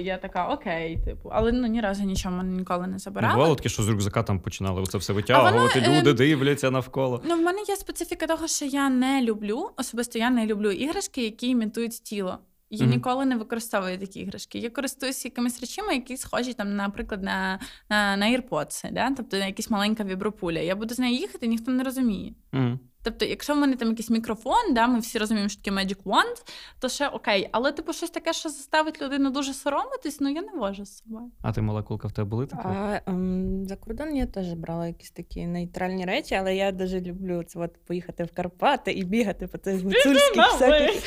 я 0.04 0.16
така, 0.16 0.48
окей, 0.48 0.98
типу, 1.04 1.28
але 1.32 1.52
ну 1.52 1.66
ні 1.66 1.80
разу 1.80 2.04
нічого 2.04 2.42
ніколи 2.42 2.86
не 2.86 2.98
забирала. 2.98 3.34
Бувало 3.34 3.54
таке, 3.54 3.68
що 3.68 3.82
з 3.82 3.88
рюкзака 3.88 4.22
там 4.22 4.40
починали 4.40 4.86
це 4.86 4.98
все 4.98 5.12
витягувати, 5.12 5.80
вона, 5.80 6.00
люди 6.00 6.10
е... 6.10 6.14
дивляться 6.14 6.70
навколо. 6.70 7.22
Ну, 7.24 7.36
в 7.36 7.40
мене 7.40 7.58
є 7.68 7.76
специфіка 7.76 8.26
того, 8.26 8.46
що 8.46 8.64
я 8.64 8.88
не 8.88 9.22
люблю, 9.22 9.70
особисто 9.76 10.18
я 10.18 10.30
не 10.30 10.46
люблю 10.46 10.70
іграшки, 10.70 11.24
які 11.24 11.48
імітують 11.48 12.02
тіло. 12.02 12.38
Я 12.70 12.86
mm-hmm. 12.86 12.90
ніколи 12.90 13.24
не 13.24 13.36
використовую 13.36 13.98
такі 13.98 14.20
іграшки. 14.20 14.58
Я 14.58 14.70
користуюся 14.70 15.28
якимись 15.28 15.60
речами, 15.60 15.94
які 15.94 16.16
схожі, 16.16 16.52
там, 16.52 16.76
наприклад, 16.76 17.22
на 17.22 17.60
на, 17.88 18.16
на 18.16 18.26
AirPods, 18.26 18.92
да? 18.92 19.10
тобто 19.10 19.36
на 19.36 19.46
якась 19.46 19.70
маленька 19.70 20.04
вібропуля. 20.04 20.58
Я 20.58 20.76
буду 20.76 20.94
з 20.94 20.98
нею 20.98 21.16
їхати, 21.16 21.46
ніхто 21.46 21.72
не 21.72 21.84
розуміє. 21.84 22.32
Mm-hmm. 22.52 22.78
Тобто, 23.02 23.24
якщо 23.24 23.54
в 23.54 23.56
мене 23.56 23.76
там 23.76 23.88
якийсь 23.88 24.10
мікрофон, 24.10 24.74
да, 24.74 24.86
ми 24.86 24.98
всі 24.98 25.18
розуміємо, 25.18 25.48
що 25.48 25.62
таке 25.62 25.76
Magic 25.76 26.02
Wand, 26.02 26.52
то 26.80 26.88
ще 26.88 27.08
окей. 27.08 27.48
Але, 27.52 27.72
типу, 27.72 27.92
щось 27.92 28.10
таке, 28.10 28.32
що 28.32 28.48
заставить 28.48 29.02
людину 29.02 29.30
дуже 29.30 29.54
соромитись, 29.54 30.20
ну 30.20 30.28
я 30.28 30.42
не 30.42 30.52
можу 30.52 30.84
з 30.84 30.98
собою. 30.98 31.30
А 31.42 31.52
ти 31.52 31.62
молекулка 31.62 32.08
в 32.08 32.12
тебе 32.12 32.28
були 32.28 32.46
такі? 32.46 32.62
А, 32.64 33.00
ем, 33.06 33.66
За 33.68 33.76
кордон 33.76 34.16
я 34.16 34.26
теж 34.26 34.52
брала 34.52 34.86
якісь 34.86 35.10
такі 35.10 35.46
нейтральні 35.46 36.04
речі, 36.04 36.34
але 36.34 36.56
я 36.56 36.72
дуже 36.72 37.00
люблю 37.00 37.42
це 37.42 37.58
от 37.58 37.76
поїхати 37.86 38.24
в 38.24 38.34
Карпати 38.34 38.92
і 38.92 39.04
бігати 39.04 39.46
по 39.46 39.58
цих 39.58 39.82
гуцульських 39.82 40.52
всяких 40.52 41.02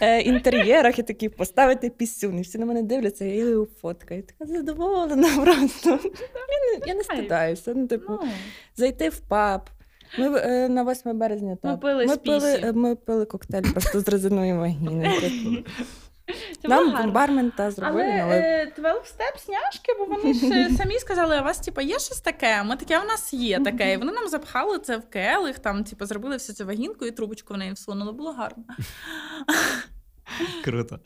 е, 0.00 0.20
інтер'єрах 0.20 0.98
і 0.98 1.02
такі 1.02 1.28
поставити 1.28 1.90
пісюн. 1.90 2.38
І 2.38 2.42
всі 2.42 2.58
на 2.58 2.66
мене 2.66 2.82
дивляться, 2.82 3.24
я 3.24 3.34
її 3.34 3.66
фоткаю. 3.80 4.22
Така 4.22 4.46
задоволена 4.52 5.28
просто. 5.44 5.90
Я 5.90 6.78
не, 6.78 6.86
я 6.86 6.94
не 6.94 7.02
стидаюся. 7.02 7.72
Ну, 7.76 7.86
типу, 7.86 8.12
ну. 8.22 8.28
зайти 8.76 9.08
в 9.08 9.20
паб. 9.20 9.70
Ми 10.18 10.38
е, 10.38 10.68
на 10.68 10.84
8 10.84 11.18
березня 11.18 11.56
так. 11.62 11.70
Ми 11.72 11.78
пили 11.78 12.06
ми 12.06 12.16
пили, 12.16 12.60
е, 12.62 12.72
ми 12.72 12.96
пили 12.96 13.24
коктейль 13.24 13.72
просто 13.72 14.00
з 14.00 14.08
резиною 14.08 14.58
вагіни. 14.58 15.12
Це 16.62 16.68
Нам 16.68 17.12
бармен 17.12 17.52
та 17.56 17.70
зробили. 17.70 18.20
Але 18.22 18.72
12 18.76 19.06
степ 19.06 19.38
сняшки, 19.38 19.92
бо 19.98 20.04
вони 20.04 20.34
ж 20.34 20.76
самі 20.76 20.98
сказали, 20.98 21.40
у 21.40 21.44
вас 21.44 21.60
типу, 21.60 21.80
є 21.80 21.98
щось 21.98 22.20
таке. 22.20 22.62
Ми 22.62 22.76
таке 22.76 23.00
у 23.00 23.04
нас 23.04 23.32
є 23.32 23.60
таке. 23.60 23.92
І 23.92 23.96
вони 23.96 24.12
нам 24.12 24.28
запхали 24.28 24.78
це 24.78 24.96
в 24.96 25.10
келих, 25.10 25.58
там, 25.58 25.84
типу, 25.84 26.06
зробили 26.06 26.34
всю 26.34 26.56
цю 26.56 26.66
вагінку 26.66 27.06
і 27.06 27.10
трубочку 27.10 27.54
в 27.54 27.56
неї 27.56 27.72
всунули. 27.72 28.12
Було 28.12 28.32
гарно. 28.32 28.64
Круто. 30.64 30.98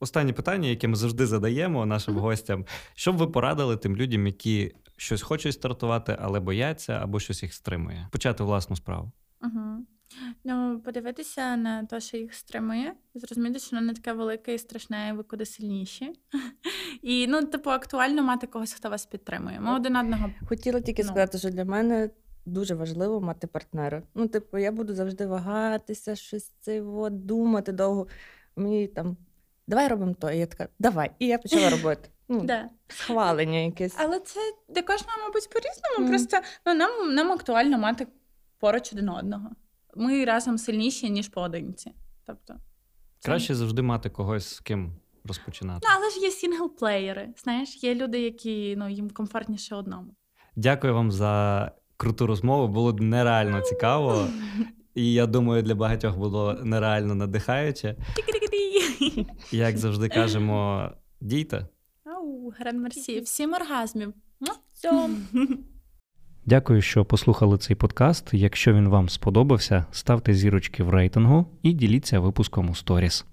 Останнє 0.00 0.32
питання, 0.32 0.68
яке 0.68 0.88
ми 0.88 0.96
завжди 0.96 1.26
задаємо 1.26 1.86
нашим 1.86 2.18
гостям. 2.18 2.64
Що 2.94 3.12
б 3.12 3.16
ви 3.16 3.26
порадили 3.26 3.76
тим 3.76 3.96
людям, 3.96 4.26
які 4.26 4.72
щось 5.00 5.22
хочуть 5.22 5.54
стартувати, 5.54 6.16
але 6.20 6.40
бояться 6.40 6.92
або 6.92 7.20
щось 7.20 7.42
їх 7.42 7.54
стримує. 7.54 8.08
Почати 8.10 8.44
власну 8.44 8.76
справу. 8.76 9.10
Угу. 9.42 9.86
Ну, 10.44 10.80
подивитися 10.84 11.56
на 11.56 11.84
те, 11.84 12.00
що 12.00 12.16
їх 12.16 12.34
стримує, 12.34 12.94
зрозуміти, 13.14 13.58
що 13.58 13.76
воно 13.76 13.86
не 13.86 13.94
таке 13.94 14.12
велике 14.12 14.54
і 14.54 14.58
страшне, 14.58 15.08
і 15.08 15.12
ви 15.12 15.22
куди 15.22 15.46
сильніші. 15.46 16.12
І 17.02 17.26
ну, 17.26 17.44
типу, 17.44 17.70
актуально 17.70 18.22
мати 18.22 18.46
когось, 18.46 18.72
хто 18.72 18.90
вас 18.90 19.06
підтримує. 19.06 19.60
Ми 19.60 19.74
один 19.76 19.96
одного. 19.96 20.30
Хотіла 20.48 20.80
тільки 20.80 21.02
ну. 21.02 21.08
сказати, 21.08 21.38
що 21.38 21.50
для 21.50 21.64
мене. 21.64 22.10
Дуже 22.46 22.74
важливо 22.74 23.20
мати 23.20 23.46
партнера. 23.46 24.02
Ну, 24.14 24.28
типу, 24.28 24.58
я 24.58 24.72
буду 24.72 24.94
завжди 24.94 25.26
вагатися, 25.26 26.16
щось 26.16 26.52
це 26.60 26.82
думати 27.10 27.72
довго. 27.72 28.06
Мені 28.56 28.86
там 28.86 29.16
давай 29.66 29.88
робимо 29.88 30.14
то. 30.20 30.30
І 30.30 30.38
я 30.38 30.46
така, 30.46 30.68
давай. 30.78 31.10
І 31.18 31.26
я 31.26 31.38
почала 31.38 31.70
робити. 31.70 32.08
Ну, 32.30 32.44
да. 32.44 32.68
Схвалення 32.88 33.58
якесь. 33.58 33.94
Але 33.98 34.20
це 34.20 34.40
для 34.68 34.82
кожного, 34.82 35.18
мабуть, 35.22 35.50
по-різному. 35.50 36.06
Mm. 36.06 36.08
Просто 36.08 36.38
ну, 36.66 36.74
нам 36.74 37.14
нам 37.14 37.32
актуально 37.32 37.78
мати 37.78 38.06
поруч 38.58 38.92
один 38.92 39.08
одного. 39.08 39.50
Ми 39.96 40.24
разом 40.24 40.58
сильніші, 40.58 41.10
ніж 41.10 41.28
поодинці. 41.28 41.92
Тобто, 42.26 42.54
це... 43.18 43.28
Краще 43.28 43.54
завжди 43.54 43.82
мати 43.82 44.10
когось 44.10 44.54
з 44.54 44.60
ким 44.60 44.92
розпочинати. 45.24 45.80
Ну, 45.82 45.94
але 45.96 46.10
ж 46.10 46.20
є 46.20 46.30
сінглплеєри. 46.30 47.28
Знаєш, 47.42 47.82
є 47.82 47.94
люди, 47.94 48.20
які 48.20 48.74
ну, 48.78 48.88
їм 48.88 49.10
комфортніше 49.10 49.74
одному. 49.74 50.14
Дякую 50.56 50.94
вам 50.94 51.12
за 51.12 51.72
круту 51.96 52.26
розмову. 52.26 52.68
Було 52.68 52.92
нереально 52.92 53.60
цікаво. 53.60 54.26
І 54.94 55.12
я 55.12 55.26
думаю, 55.26 55.62
для 55.62 55.74
багатьох 55.74 56.16
було 56.16 56.54
нереально 56.62 57.14
надихаюче. 57.14 57.96
Як 59.52 59.78
завжди 59.78 60.08
кажемо, 60.08 60.90
дійте. 61.20 61.66
Ау, 62.50 62.54
гран-мерсі. 62.58 63.20
Всім 63.20 63.52
оргазмів. 63.52 64.14
Дякую, 66.46 66.82
що 66.82 67.04
послухали 67.04 67.58
цей 67.58 67.76
подкаст. 67.76 68.28
Якщо 68.32 68.74
він 68.74 68.88
вам 68.88 69.08
сподобався, 69.08 69.86
ставте 69.90 70.34
зірочки 70.34 70.82
в 70.82 70.90
рейтингу 70.90 71.46
і 71.62 71.72
діліться 71.72 72.20
випуском 72.20 72.70
у 72.70 72.74
сторіс. 72.74 73.24